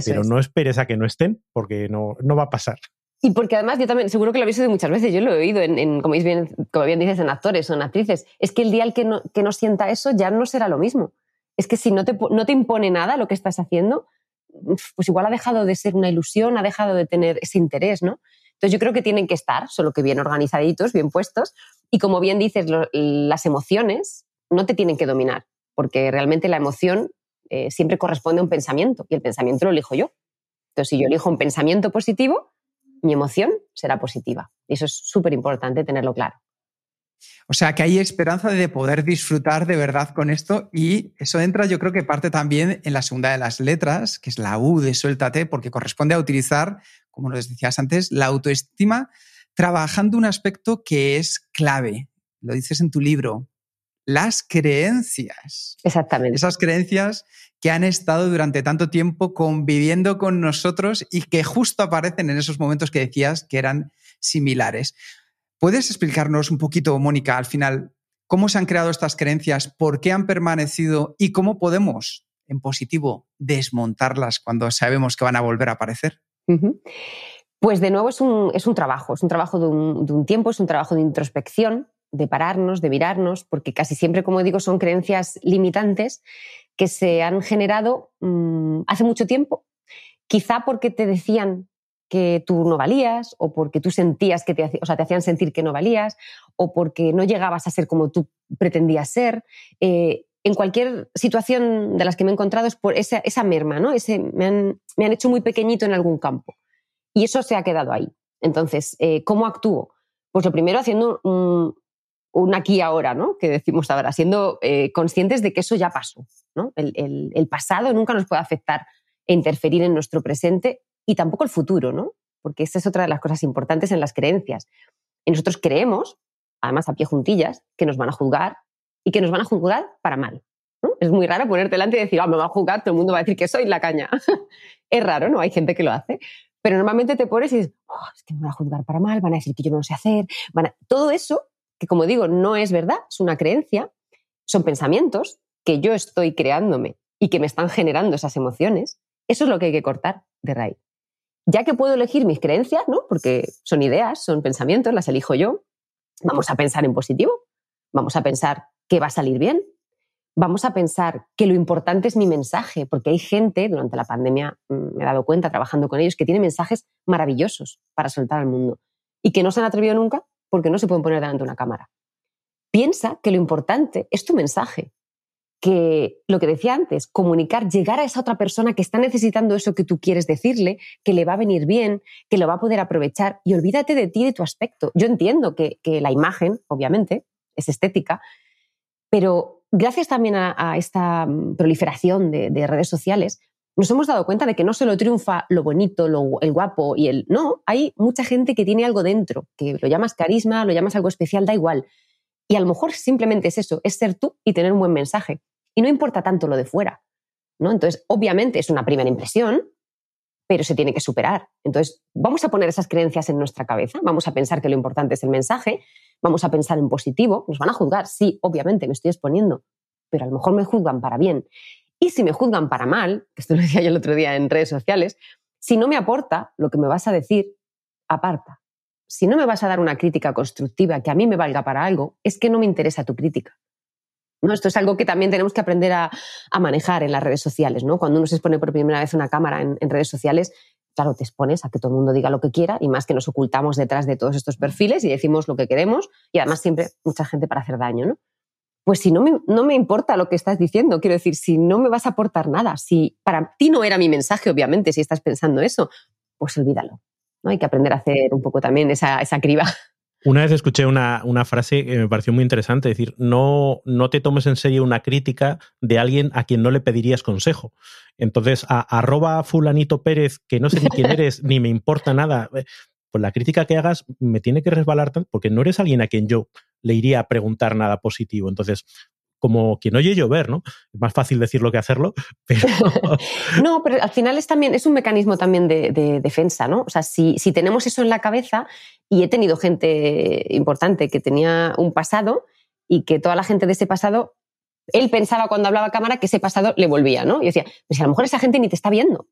[0.04, 2.78] Pero no esperes a que no estén, porque no, no va a pasar.
[3.20, 5.38] Y porque además yo también, seguro que lo habéis oído muchas veces, yo lo he
[5.38, 8.70] oído, en, como, bien, como bien dices, en actores o en actrices, es que el
[8.70, 11.12] día que no, que no sienta eso ya no será lo mismo.
[11.56, 14.06] Es que si no te, no te impone nada lo que estás haciendo,
[14.94, 18.20] pues igual ha dejado de ser una ilusión, ha dejado de tener ese interés, ¿no?
[18.52, 21.54] Entonces yo creo que tienen que estar, solo que bien organizaditos, bien puestos.
[21.90, 27.10] Y como bien dices, las emociones no te tienen que dominar, porque realmente la emoción
[27.50, 30.12] eh, siempre corresponde a un pensamiento y el pensamiento lo elijo yo.
[30.70, 32.52] Entonces si yo elijo un pensamiento positivo,
[33.02, 34.50] mi emoción será positiva.
[34.66, 36.34] Y eso es súper importante tenerlo claro.
[37.48, 41.66] O sea, que hay esperanza de poder disfrutar de verdad con esto y eso entra,
[41.66, 44.80] yo creo que parte también en la segunda de las letras, que es la U
[44.80, 46.78] de suéltate, porque corresponde a utilizar
[47.18, 49.10] como nos decías antes, la autoestima,
[49.54, 52.08] trabajando un aspecto que es clave.
[52.40, 53.48] Lo dices en tu libro,
[54.08, 55.76] las creencias.
[55.84, 56.36] Exactamente.
[56.36, 57.26] Esas creencias
[57.60, 62.58] que han estado durante tanto tiempo conviviendo con nosotros y que justo aparecen en esos
[62.58, 64.94] momentos que decías que eran similares.
[65.58, 67.92] ¿Puedes explicarnos un poquito, Mónica, al final,
[68.26, 73.28] cómo se han creado estas creencias, por qué han permanecido y cómo podemos, en positivo,
[73.36, 76.22] desmontarlas cuando sabemos que van a volver a aparecer?
[77.60, 80.94] Pues de nuevo es un, trabajo, es un trabajo de un, tiempo, es un trabajo
[80.94, 86.22] de introspección, de pararnos, de mirarnos, porque casi siempre, como digo, son creencias limitantes
[86.76, 89.64] que se han generado mm, hace mucho tiempo,
[90.26, 91.68] quizá porque te decían
[92.08, 95.62] que tú no valías o porque tú sentías que te, o te hacían sentir que
[95.62, 96.16] no valías
[96.56, 99.44] o porque no llegabas a ser como tú pretendías ser.
[99.80, 103.92] Eh, en cualquier situación de las que me he encontrado es por esa, merma, ¿no?
[103.92, 106.56] Ese, me, han, hecho muy pequeñito en algún campo.
[107.12, 108.08] Y eso se ha quedado ahí.
[108.40, 109.90] Entonces, eh, ¿cómo actúo?
[110.32, 111.74] Pues lo primero haciendo un,
[112.54, 113.36] aquí y ahora, ¿no?
[113.38, 116.72] Que decimos ahora, siendo eh, conscientes de que eso ya pasó, ¿no?
[116.76, 118.86] El, pasado nunca nos puede afectar
[119.26, 122.12] e interferir en nuestro presente y tampoco el futuro, ¿no?
[122.42, 124.66] Porque esta es otra de las cosas importantes en las creencias.
[125.26, 126.18] Nosotros creemos,
[126.60, 128.56] además a pie juntillas, que nos van a juzgar,
[129.04, 130.42] y que nos van a juzgar para mal.
[131.00, 133.12] Es muy raro ponerte delante y decir, ah, me va a juzgar, todo el mundo
[133.12, 134.10] va a decir que soy la caña.
[134.90, 135.40] es raro, ¿no?
[135.40, 136.18] Hay gente que lo hace.
[136.60, 139.20] Pero normalmente te pones y dices, oh, es que me van a juzgar para mal,
[139.20, 140.26] van a decir que yo no lo sé hacer.
[140.86, 141.42] Todo eso,
[141.78, 143.92] que como digo, no es verdad, es una creencia,
[144.44, 149.00] son pensamientos que yo estoy creándome y que me están generando esas emociones.
[149.28, 150.78] Eso es lo que hay que cortar de raíz.
[151.46, 153.02] Ya que puedo elegir mis creencias, ¿no?
[153.08, 155.62] Porque son ideas, son pensamientos, las elijo yo.
[156.22, 157.32] Vamos a pensar en positivo.
[157.92, 159.62] Vamos a pensar que va a salir bien.
[160.36, 164.56] Vamos a pensar que lo importante es mi mensaje, porque hay gente, durante la pandemia
[164.68, 168.46] mm, me he dado cuenta trabajando con ellos, que tiene mensajes maravillosos para soltar al
[168.46, 168.78] mundo
[169.22, 171.56] y que no se han atrevido nunca porque no se pueden poner delante de una
[171.56, 171.90] cámara.
[172.70, 174.92] Piensa que lo importante es tu mensaje,
[175.60, 179.74] que lo que decía antes, comunicar, llegar a esa otra persona que está necesitando eso
[179.74, 182.78] que tú quieres decirle, que le va a venir bien, que lo va a poder
[182.78, 184.92] aprovechar y olvídate de ti, de tu aspecto.
[184.94, 187.24] Yo entiendo que, la imagen, obviamente,
[187.56, 188.20] es estética,
[189.10, 193.40] pero gracias también a, esta mm, proliferación de, redes sociales,
[193.78, 196.06] nos hemos dado cuenta de que no solo triunfa lo bonito,
[196.40, 197.24] el guapo y el...
[197.28, 201.06] No, hay mucha gente que tiene algo dentro, que lo llamas carisma, lo llamas algo
[201.06, 201.86] especial, da igual.
[202.48, 205.40] Y a lo mejor simplemente es eso, es ser tú y tener un buen mensaje.
[205.76, 207.02] Y no importa tanto lo de fuera.
[207.60, 207.70] ¿no?
[207.70, 209.68] Entonces, obviamente es una primera impresión,
[210.48, 211.48] pero se tiene que superar.
[211.62, 215.14] Entonces, vamos a poner esas creencias en nuestra cabeza, vamos a pensar que lo importante
[215.14, 215.84] es el mensaje,
[216.20, 219.62] vamos a pensar en positivo, nos van a juzgar, sí, obviamente me estoy exponiendo,
[220.10, 221.46] pero a lo mejor me juzgan para bien.
[222.00, 224.68] Y si me juzgan para mal, esto lo decía yo el otro día en redes
[224.68, 225.16] sociales,
[225.58, 227.56] si no me aporta lo que me vas a decir,
[228.08, 228.60] aparta.
[229.08, 231.84] Si no me vas a dar una crítica constructiva que a mí me valga para
[231.84, 233.58] algo, es que no me interesa tu crítica.
[234.40, 234.52] ¿No?
[234.52, 236.10] Esto es algo que también tenemos que aprender a,
[236.60, 237.82] manejar en las redes sociales.
[237.82, 237.98] ¿no?
[237.98, 240.52] Cuando uno se expone por primera vez una cámara en, en, redes sociales,
[240.94, 243.14] claro, te expones a que todo el mundo diga lo que quiera y más que
[243.14, 246.90] nos ocultamos detrás de todos estos perfiles y decimos lo que queremos y además siempre
[247.02, 248.06] mucha gente para hacer daño.
[248.06, 248.18] ¿no?
[248.88, 251.78] Pues si no me, no me importa lo que estás diciendo, quiero decir, si no
[251.78, 255.20] me vas a aportar nada, si para ti no era mi mensaje, obviamente, si estás
[255.20, 255.90] pensando eso,
[256.38, 257.02] pues olvídalo.
[257.42, 257.50] ¿no?
[257.50, 259.64] Hay que aprender a hacer un poco también esa, esa criba.
[260.24, 264.22] Una vez escuché una, una, frase que me pareció muy interesante, decir, no, no te
[264.22, 267.74] tomes en serio una crítica de alguien a quien no le pedirías consejo.
[268.16, 272.48] Entonces, a, arroba fulanito Pérez, que no sé ni quién eres, ni me importa nada,
[272.54, 272.64] eh,
[273.10, 276.08] pues la crítica que hagas me tiene que resbalar tanto, porque no eres alguien a
[276.08, 276.48] quien yo
[276.82, 278.48] le iría a preguntar nada positivo.
[278.48, 278.84] Entonces,
[279.38, 280.62] como quien oye llover, ¿no?
[280.92, 282.14] Es más fácil decirlo que hacerlo,
[282.46, 282.68] pero...
[283.62, 286.82] no, pero al final es también, es un mecanismo también de, defensa, ¿no?
[286.86, 288.66] O sea, si, si, tenemos eso en la cabeza,
[289.08, 292.44] y he tenido gente importante que tenía un pasado
[292.88, 294.34] y que toda la gente de ese pasado,
[294.88, 297.42] él pensaba cuando hablaba a cámara que ese pasado le volvía, ¿no?
[297.42, 299.26] Y decía, pues a lo mejor esa gente ni te está viendo.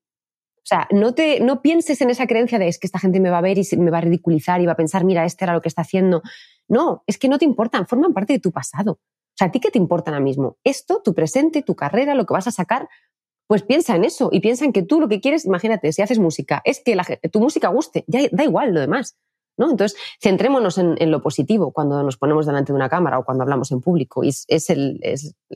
[0.66, 3.30] O sea, no, te, no pienses en esa creencia de es que esta gente me
[3.30, 5.52] va a ver y me va a ridiculizar y va a pensar, mira, este era
[5.52, 6.22] lo que está haciendo.
[6.66, 8.94] No, es que no te importan, forman parte de tu pasado.
[8.94, 10.56] O sea, ¿a ti qué te importa ahora mismo?
[10.64, 12.88] Esto, tu presente, tu carrera, lo que vas a sacar,
[13.46, 16.18] pues piensa en eso y piensa en que tú lo que quieres, imagínate, si haces
[16.18, 16.96] música, es que
[17.30, 19.16] tu música guste, ya da igual lo demás.
[19.56, 19.70] ¿no?
[19.70, 23.70] Entonces, centrémonos en, lo positivo cuando nos ponemos delante de una cámara o cuando hablamos
[23.70, 24.24] en público.
[24.24, 25.00] Y es, el,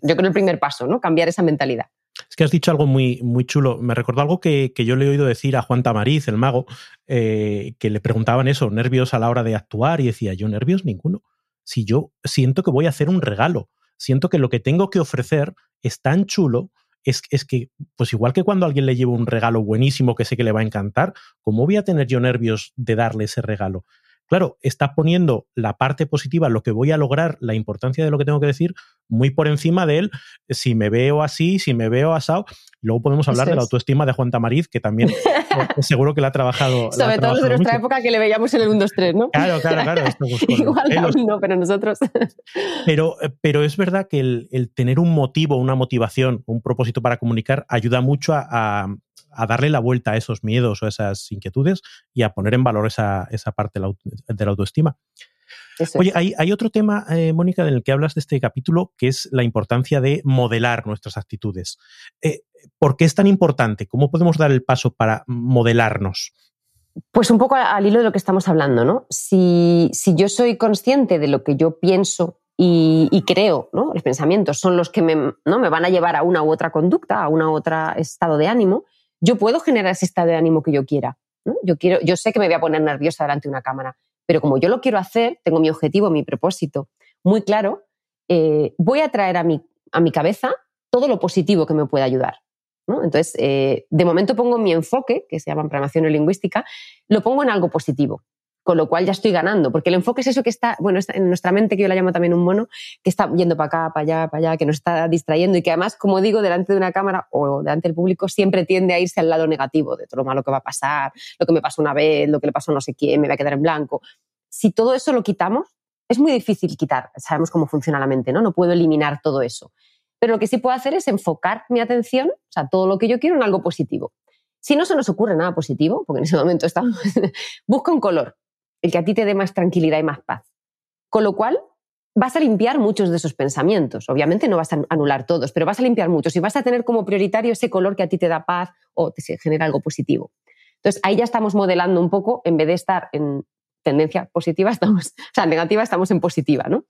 [0.02, 1.00] yo creo, el primer paso, ¿no?
[1.00, 1.86] Cambiar esa mentalidad.
[2.28, 3.78] Es que has dicho algo muy, muy chulo.
[3.78, 6.66] Me recordó algo que, yo le he oído decir a Juan Tamariz, el mago,
[7.06, 10.84] eh, que le preguntaban eso, nervios a la hora de actuar, y decía, yo nervios
[10.84, 11.22] ninguno.
[11.64, 15.00] Si yo siento que voy a hacer un regalo, siento que lo que tengo que
[15.00, 16.70] ofrecer es tan chulo,
[17.04, 20.36] es, es que, pues igual que cuando alguien le lleva un regalo buenísimo que sé
[20.36, 23.84] que le va a encantar, ¿cómo voy a tener yo nervios de darle ese regalo?
[24.30, 28.16] Claro, está poniendo la parte positiva, lo que voy a lograr, la importancia de lo
[28.16, 28.74] que tengo que decir,
[29.08, 30.10] muy por encima de él,
[30.48, 32.44] si me veo así, si me veo asado.
[32.80, 35.10] Luego podemos hablar de la autoestima de Juan Tamariz, que también
[35.80, 36.92] seguro que la ha trabajado.
[36.92, 39.30] Sobre todo de nuestra época que le veíamos en el 1, 2, 3, ¿no?
[39.30, 40.04] Claro, claro, claro.
[40.48, 41.98] Igual no, pero nosotros.
[42.86, 47.66] pero, pero es verdad que el, tener un motivo, una motivación, un propósito para comunicar
[47.68, 48.86] ayuda mucho a a
[49.46, 53.28] darle la vuelta a esos miedos o esas inquietudes y a poner en valor esa,
[53.30, 54.96] esa parte de la autoestima.
[55.94, 59.28] Oye, hay, otro tema, eh, Mónica, en el que hablas de este capítulo, que es
[59.32, 61.78] la importancia de modelar nuestras actitudes.
[62.20, 62.42] Eh,
[62.78, 63.86] ¿Por qué es tan importante?
[63.86, 66.32] ¿Cómo podemos dar el paso para modelarnos?
[67.12, 69.06] Pues un poco al hilo de lo que estamos hablando, ¿no?
[69.08, 73.92] Si, yo soy consciente de lo que yo pienso y, creo, ¿no?
[73.94, 75.14] Los pensamientos son los que me,
[75.46, 75.58] ¿no?
[75.58, 78.48] me van a llevar a una u otra conducta, a una u otro estado de
[78.48, 78.84] ánimo,
[79.20, 81.18] yo puedo generar ese estado de ánimo que yo quiera.
[81.62, 84.40] Yo, quiero, yo sé que me voy a poner nerviosa delante de una cámara, pero
[84.40, 86.88] como yo lo quiero hacer, tengo mi objetivo, mi propósito
[87.22, 87.84] muy claro,
[88.28, 90.54] eh, voy a traer a mi, a mi cabeza
[90.90, 92.36] todo lo positivo que me pueda ayudar.
[92.86, 96.64] Entonces, eh, de momento pongo mi enfoque, que se llama programación lingüística,
[97.08, 98.24] lo pongo en algo positivo
[98.62, 101.28] con lo cual ya estoy ganando, porque el enfoque es eso que está, bueno, en
[101.28, 102.68] nuestra mente, que yo la llamo también un mono,
[103.02, 105.70] que está yendo para acá, para allá, para allá, que nos está distrayendo y que
[105.70, 109.20] además, como digo, delante de una cámara o delante del público siempre tiende a irse
[109.20, 111.80] al lado negativo de todo lo malo que va a pasar, lo que me pasó
[111.80, 113.62] una vez, lo que le pasó a no sé quién, me va a quedar en
[113.62, 114.02] blanco.
[114.48, 115.68] Si todo eso lo quitamos,
[116.08, 118.42] es muy difícil quitar, sabemos cómo funciona la mente, ¿no?
[118.42, 119.72] No puedo eliminar todo eso.
[120.18, 123.08] Pero lo que sí puedo hacer es enfocar mi atención, o sea, todo lo que
[123.08, 124.12] yo quiero en algo positivo.
[124.60, 127.00] Si no se nos ocurre nada positivo, porque en ese momento estamos,
[127.66, 128.36] busca un color
[128.82, 130.42] el que a ti te dé más tranquilidad y más paz.
[131.08, 131.60] Con lo cual,
[132.14, 134.08] vas a limpiar muchos de esos pensamientos.
[134.08, 136.84] Obviamente no vas a anular todos, pero vas a limpiar muchos y vas a tener
[136.84, 140.32] como prioritario ese color que a ti te da paz o te genera algo positivo.
[140.76, 143.44] Entonces, ahí ya estamos modelando un poco, en vez de estar en
[143.82, 146.84] tendencia positiva, estamos, o sea, negativa, estamos en positiva, ¿no?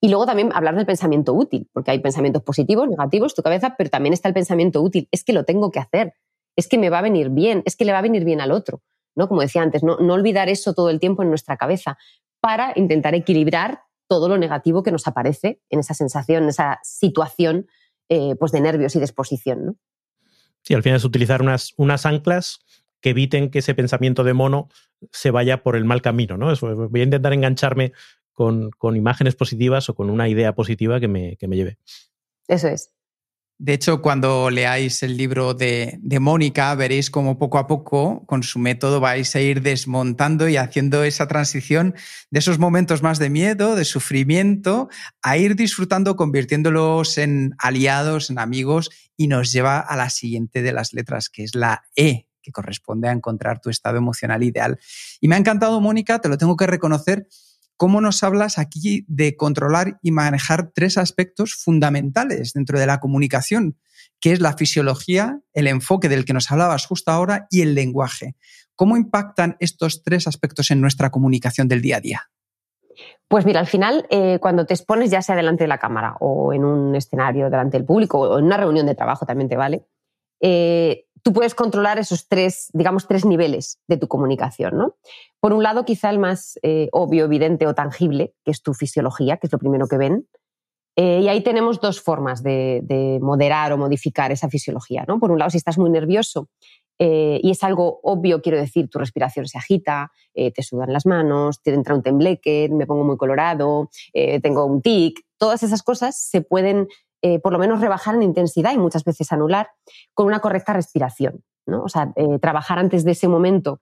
[0.00, 3.90] Y luego también hablar del pensamiento útil, porque hay pensamientos positivos, negativos, tu cabeza, pero
[3.90, 5.08] también está el pensamiento útil.
[5.12, 6.14] Es que lo tengo que hacer,
[6.56, 8.50] es que me va a venir bien, es que le va a venir bien al
[8.50, 8.82] otro.
[9.14, 9.28] ¿No?
[9.28, 11.98] Como decía antes, no, olvidar eso todo el tiempo en nuestra cabeza
[12.40, 17.66] para intentar equilibrar todo lo negativo que nos aparece en esa sensación, en esa situación
[18.08, 19.66] eh, pues de nervios y de exposición.
[19.66, 19.76] ¿no?
[20.62, 22.60] Sí, al final es utilizar unas, unas anclas
[23.00, 24.68] que eviten que ese pensamiento de mono
[25.12, 26.36] se vaya por el mal camino.
[26.36, 26.54] ¿no?
[26.60, 27.92] voy a intentar engancharme
[28.32, 31.78] con, imágenes positivas o con una idea positiva que me, que me lleve.
[32.48, 32.92] Eso es.
[33.64, 38.58] De hecho, cuando leáis el libro de, Mónica, veréis cómo poco a poco, con su
[38.58, 41.94] método, vais a ir desmontando y haciendo esa transición
[42.32, 44.88] de esos momentos más de miedo, de sufrimiento,
[45.22, 50.72] a ir disfrutando, convirtiéndolos en aliados, en amigos, y nos lleva a la siguiente de
[50.72, 54.80] las letras, que es la E, que corresponde a encontrar tu estado emocional ideal.
[55.20, 57.28] Y me ha encantado, Mónica, te lo tengo que reconocer
[57.76, 63.78] cómo nos hablas aquí de controlar y manejar tres aspectos fundamentales dentro de la comunicación,
[64.20, 68.36] que es la fisiología, el enfoque del que nos hablabas justo ahora y el lenguaje.
[68.74, 72.30] ¿Cómo impactan estos tres aspectos en nuestra comunicación del día a día?
[73.28, 76.52] Pues mira, al final, eh, cuando te expones ya sea delante de la cámara o
[76.52, 79.86] en un escenario delante del público o en una reunión de trabajo también te vale,
[80.40, 84.96] eh, tú puedes controlar esos tres, digamos, tres niveles de tu comunicación, ¿no?
[85.40, 89.36] Por un lado, quizá el más eh, obvio, evidente o tangible, que es tu fisiología,
[89.36, 90.28] que es lo primero que ven.
[90.96, 95.18] Eh, y ahí tenemos dos formas de, moderar o modificar esa fisiología, ¿no?
[95.18, 96.48] Por un lado, si estás muy nervioso
[96.98, 101.62] eh, y es algo obvio, quiero decir, tu respiración se agita, te sudan las manos,
[101.62, 103.90] te entra un tembleque, me pongo muy colorado,
[104.42, 106.88] tengo un tic, todas esas cosas se pueden
[107.22, 109.70] eh, por lo menos rebajar en intensidad y muchas veces anular
[110.12, 111.44] con una correcta respiración.
[111.66, 111.84] ¿no?
[111.84, 113.80] O sea, eh, trabajar antes de ese momento.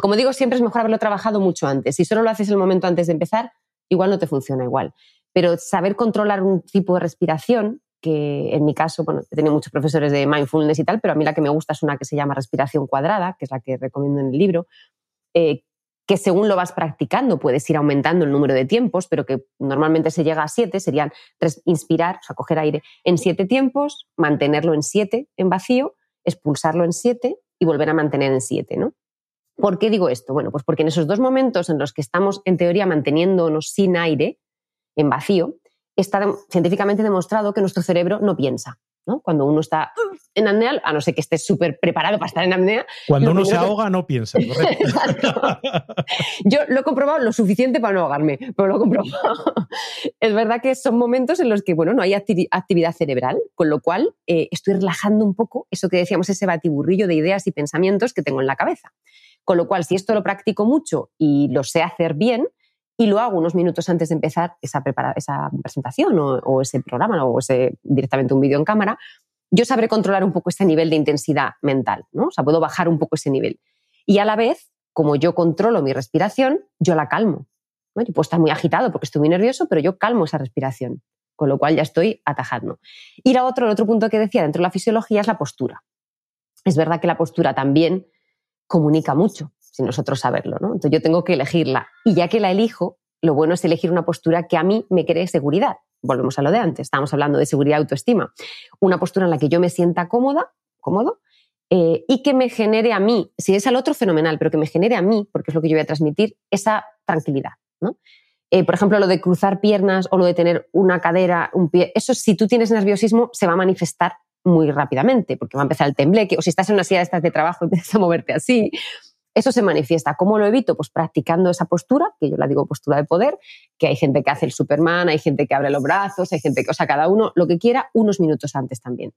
[0.00, 1.96] Como digo, siempre es mejor haberlo trabajado mucho antes.
[1.96, 3.52] Si solo lo haces el momento antes de empezar,
[3.90, 4.94] igual no te funciona igual.
[5.32, 9.72] Pero saber controlar un tipo de respiración, que en mi caso, bueno, he tenido muchos
[9.72, 12.04] profesores de mindfulness y tal, pero a mí la que me gusta es una que
[12.04, 14.66] se llama respiración cuadrada, que es la que recomiendo en el libro,
[15.34, 15.64] eh,
[16.08, 20.10] que según lo vas practicando puedes ir aumentando el número de tiempos, pero que normalmente
[20.10, 21.12] se llega a siete, serían
[21.66, 26.94] inspirar, o sea, coger aire en siete tiempos, mantenerlo en siete en vacío, expulsarlo en
[26.94, 28.94] siete y volver a mantener en siete, ¿no?
[29.56, 30.32] ¿Por qué digo esto?
[30.32, 33.96] Bueno, pues porque en esos dos momentos en los que estamos, en teoría, manteniéndonos sin
[33.96, 34.38] aire,
[34.96, 35.56] en vacío,
[35.94, 38.78] está científicamente demostrado que nuestro cerebro no piensa.
[39.22, 39.92] Cuando uno está
[40.34, 42.86] en apnea, a no ser que estés súper preparado para estar en apnea.
[43.06, 44.38] Cuando uno se ahoga, no piensa.
[46.44, 49.54] Yo lo he comprobado lo suficiente para no ahogarme, pero lo he comprobado.
[50.20, 53.80] es verdad que son momentos en los que, bueno, no hay actividad cerebral, con lo
[53.80, 58.12] cual eh, estoy relajando un poco eso que decíamos, ese batiburrillo de ideas y pensamientos
[58.12, 58.92] que tengo en la cabeza.
[59.44, 62.46] Con lo cual, si esto lo practico mucho y lo sé hacer bien,
[63.00, 64.82] y lo hago unos minutos antes de empezar esa,
[65.14, 68.98] esa presentación o, ese programa o ese, directamente un vídeo en cámara,
[69.52, 72.26] yo sabré controlar un poco ese nivel de intensidad mental, ¿no?
[72.26, 73.60] O sea, puedo bajar un poco ese nivel.
[74.04, 77.46] Y a la vez, como yo controlo mi respiración, yo la calmo.
[77.94, 78.02] ¿no?
[78.02, 81.00] Yo puedo estar muy agitado porque estoy muy nervioso, pero yo calmo esa respiración,
[81.36, 82.80] con lo cual ya estoy atajando.
[83.22, 85.84] Y la otro, el otro punto que decía dentro de la fisiología es la postura.
[86.64, 88.08] Es verdad que la postura también
[88.66, 90.56] comunica mucho sin nosotros saberlo.
[90.60, 90.66] ¿no?
[90.68, 91.86] Entonces yo tengo que elegirla.
[92.04, 95.06] Y ya que la elijo, lo bueno es elegir una postura que a mí me
[95.06, 95.76] cree seguridad.
[96.02, 98.32] Volvemos a lo de antes, estábamos hablando de seguridad y autoestima.
[98.80, 101.20] Una postura en la que yo me sienta cómoda, cómodo,
[101.70, 104.66] eh, y que me genere a mí, si es al otro, fenomenal, pero que me
[104.66, 107.52] genere a mí, porque es lo que yo voy a transmitir, esa tranquilidad.
[107.80, 107.98] ¿no?
[108.50, 111.92] Eh, por ejemplo, lo de cruzar piernas o lo de tener una cadera, un pie,
[111.94, 114.14] eso si tú tienes nerviosismo se va a manifestar
[114.44, 117.04] muy rápidamente, porque va a empezar el tembleque, o si estás en una silla de
[117.04, 118.70] estas de trabajo empiezas a moverte así,
[119.38, 120.14] eso se manifiesta.
[120.14, 120.76] ¿Cómo lo evito?
[120.76, 123.38] Pues practicando esa postura, que yo la digo postura de poder,
[123.78, 126.64] que hay gente que hace el Superman, hay gente que abre los brazos, hay gente
[126.64, 129.12] que, o sea, cada uno lo que quiera unos minutos antes también.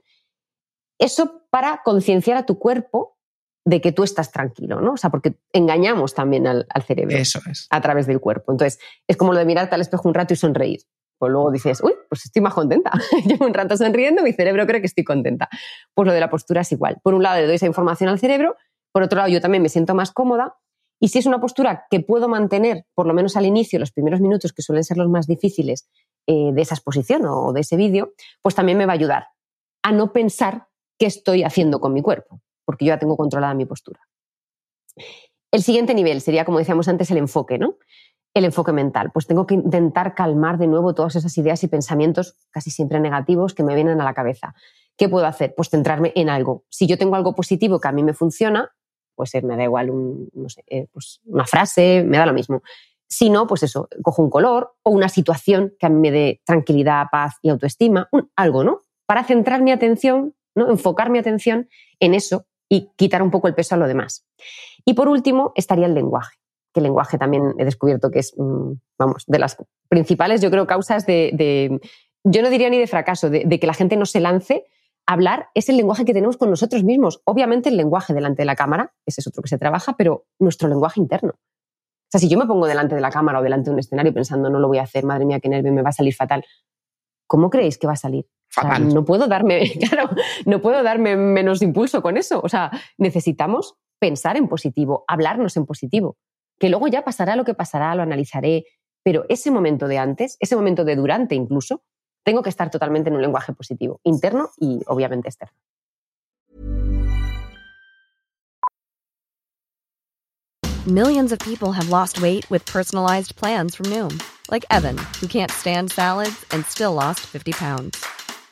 [1.00, 3.18] Eso para concienciar a tu cuerpo
[3.66, 4.94] de que tú estás tranquilo, ¿no?
[4.94, 7.68] O sea, porque engañamos también al, cerebro Eso es.
[7.70, 8.52] a través del cuerpo.
[8.52, 10.82] Entonces, es como lo de mirarte al espejo un rato y sonreír.
[11.18, 12.92] Pues luego dices, uy, pues estoy más contenta.
[13.26, 15.50] Llevo un rato sonriendo, mi cerebro cree que estoy contenta.
[15.94, 16.98] Pues lo de la postura es igual.
[17.04, 18.56] Por un lado, le doy esa información al cerebro
[18.92, 20.56] por otro lado, yo también me siento más cómoda.
[21.00, 24.22] Y si es una postura que puedo mantener, por lo menos al inicio, los primeros
[24.22, 25.90] minutos, que suelen ser los más difíciles
[26.28, 29.28] eh, de esa exposición o de ese vídeo, pues también me va a ayudar
[29.84, 30.68] a no pensar
[31.00, 34.00] qué estoy haciendo con mi cuerpo, porque yo ya tengo controlada mi postura.
[35.52, 37.78] El siguiente nivel sería, como decíamos antes, el enfoque, ¿no?
[38.34, 39.12] El enfoque mental.
[39.12, 43.54] Pues tengo que intentar calmar de nuevo todas esas ideas y pensamientos, casi siempre negativos,
[43.54, 44.54] que me vienen a la cabeza.
[44.96, 45.54] ¿Qué puedo hacer?
[45.56, 46.66] Pues centrarme en algo.
[46.70, 48.72] Si yo tengo algo positivo que a mí me funciona,
[49.16, 49.92] pues me da igual
[50.68, 52.62] eh, pues una frase, me da lo mismo.
[53.08, 56.42] Si no, pues eso, cojo un color o una situación que a mí me dé
[56.46, 58.82] tranquilidad, paz y autoestima, algo, ¿no?
[59.06, 60.70] Para centrar mi atención, ¿no?
[60.70, 61.68] enfocar mi atención
[62.00, 64.26] en eso y quitar un poco el peso a lo demás.
[64.86, 66.38] Y por último, estaría el lenguaje,
[66.74, 69.58] que el lenguaje también he descubierto que es, mm, vamos, de las
[69.90, 71.80] principales, yo creo, causas de,
[72.24, 74.66] yo no diría ni de fracaso, de que la gente no se lance
[75.06, 77.22] hablar es el lenguaje que tenemos con nosotros mismos.
[77.26, 80.68] Obviamente el lenguaje delante de la cámara, ese es otro que se trabaja, pero nuestro
[80.68, 81.34] lenguaje interno.
[81.34, 84.14] O sea, si yo me pongo delante de la cámara o delante de un escenario
[84.14, 86.44] pensando no lo voy a hacer, madre mía, qué nervio, me va a salir fatal,
[87.26, 88.28] ¿cómo creéis que va a salir?
[88.50, 88.94] Fatal.
[88.94, 90.10] no puedo darme, claro,
[90.46, 92.42] no puedo darme menos impulso con eso.
[92.44, 96.18] O sea, necesitamos pensar en positivo, hablarnos en positivo,
[96.60, 98.66] que luego ya pasará lo que pasará, lo analizaré,
[99.04, 101.84] pero ese momento de antes, ese momento de durante incluso,
[102.24, 105.56] tengo que estar totalmente en un lenguaje positivo, interno y obviamente externo.
[110.88, 114.20] Millions of people have lost weight with personalized plans from Noom,
[114.50, 118.04] like Evan, who can't stand salads and still lost 50 pounds.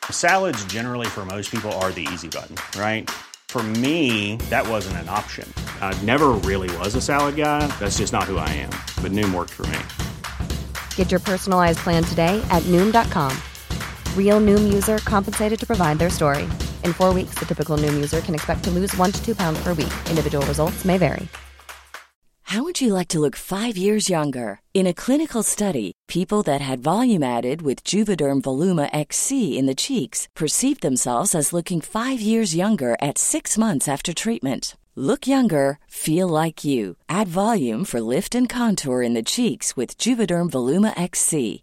[0.08, 3.10] Salads generally for most people are the easy button, right?
[3.48, 5.52] For me, that wasn't an option.
[5.80, 7.66] I never really was a salad guy.
[7.80, 8.70] That's just not who I am.
[9.02, 9.80] But Noom worked for me.
[10.94, 13.36] Get your personalized plan today at Noom.com.
[14.16, 16.44] Real Noom user compensated to provide their story.
[16.84, 19.60] In four weeks, the typical Noom user can expect to lose one to two pounds
[19.64, 19.92] per week.
[20.08, 21.26] Individual results may vary.
[22.50, 24.60] How would you like to look five years younger?
[24.74, 29.74] In a clinical study, people that had volume added with Juvederm Voluma XC in the
[29.76, 34.76] cheeks perceived themselves as looking five years younger at six months after treatment.
[34.96, 36.96] Look younger, feel like you.
[37.08, 41.62] Add volume for lift and contour in the cheeks with Juvederm Voluma XC.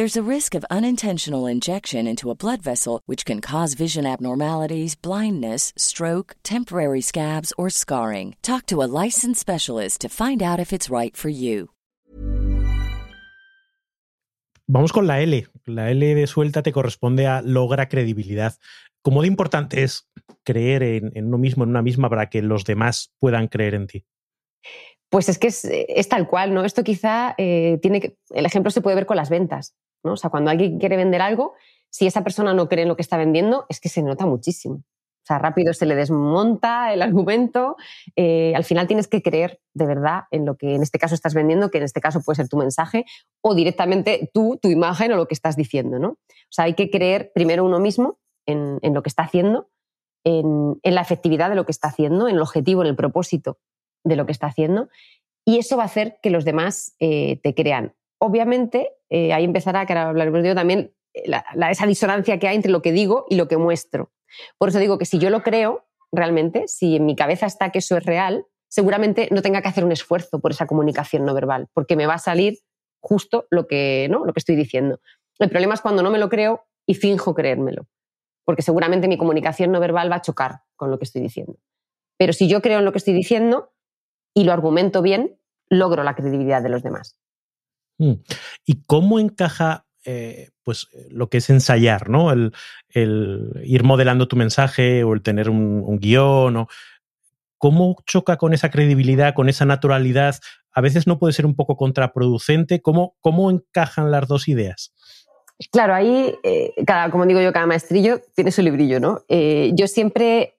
[0.00, 4.94] There's a risk of unintentional injection into a blood vessel, which can cause vision abnormalities,
[4.94, 8.34] blindness, stroke, temporary scabs, or scarring.
[8.40, 11.68] Talk to a licensed specialist to find out if it's right for you.
[14.66, 15.46] Vamos con la L.
[15.66, 18.54] La L de suelta te corresponde a logra credibilidad.
[19.02, 20.08] ¿Cómo de importante es
[20.44, 23.86] creer en, en uno mismo, en una misma, para que los demás puedan creer en
[23.86, 24.06] ti?
[25.10, 26.64] Pues es que es, es tal cual, ¿no?
[26.64, 30.12] Esto quizá eh, tiene que, el ejemplo se puede ver con las ventas, ¿no?
[30.12, 31.54] O sea, cuando alguien quiere vender algo,
[31.90, 34.76] si esa persona no cree en lo que está vendiendo, es que se nota muchísimo.
[34.76, 37.76] O sea, rápido se le desmonta el argumento.
[38.16, 41.34] Eh, al final tienes que creer de verdad en lo que en este caso estás
[41.34, 43.04] vendiendo, que en este caso puede ser tu mensaje,
[43.42, 46.08] o directamente tú, tu imagen o lo que estás diciendo, ¿no?
[46.08, 49.68] O sea, hay que creer primero uno mismo en, en lo que está haciendo,
[50.24, 53.58] en, en la efectividad de lo que está haciendo, en el objetivo, en el propósito
[54.04, 54.88] de lo que está haciendo
[55.44, 57.94] y eso va a hacer que los demás eh, te crean.
[58.22, 62.56] Obviamente, eh, ahí empezará, que ahora hablaremos de también, eh, la, esa disonancia que hay
[62.56, 64.12] entre lo que digo y lo que muestro.
[64.58, 67.78] Por eso digo que si yo lo creo realmente, si en mi cabeza está que
[67.78, 71.68] eso es real, seguramente no tenga que hacer un esfuerzo por esa comunicación no verbal,
[71.72, 72.58] porque me va a salir
[73.00, 74.24] justo lo que, ¿no?
[74.24, 75.00] lo que estoy diciendo.
[75.38, 77.86] El problema es cuando no me lo creo y finjo creérmelo,
[78.44, 81.56] porque seguramente mi comunicación no verbal va a chocar con lo que estoy diciendo.
[82.18, 83.72] Pero si yo creo en lo que estoy diciendo,
[84.34, 87.18] y lo argumento bien, logro la credibilidad de los demás.
[88.00, 88.12] Mm.
[88.64, 92.32] ¿Y cómo encaja eh, pues, lo que es ensayar, ¿no?
[92.32, 92.52] El,
[92.94, 96.68] ir modelando tu mensaje o el tener un, un guion o
[97.58, 100.36] cómo choca con esa credibilidad, con esa naturalidad.
[100.72, 102.80] A veces no puede ser un poco contraproducente.
[102.80, 104.94] ¿Cómo, cómo encajan las dos ideas?
[105.70, 109.20] Claro, ahí, eh, cada, como digo yo, cada maestrillo tiene su librillo, ¿no?
[109.28, 110.56] Eh, yo siempre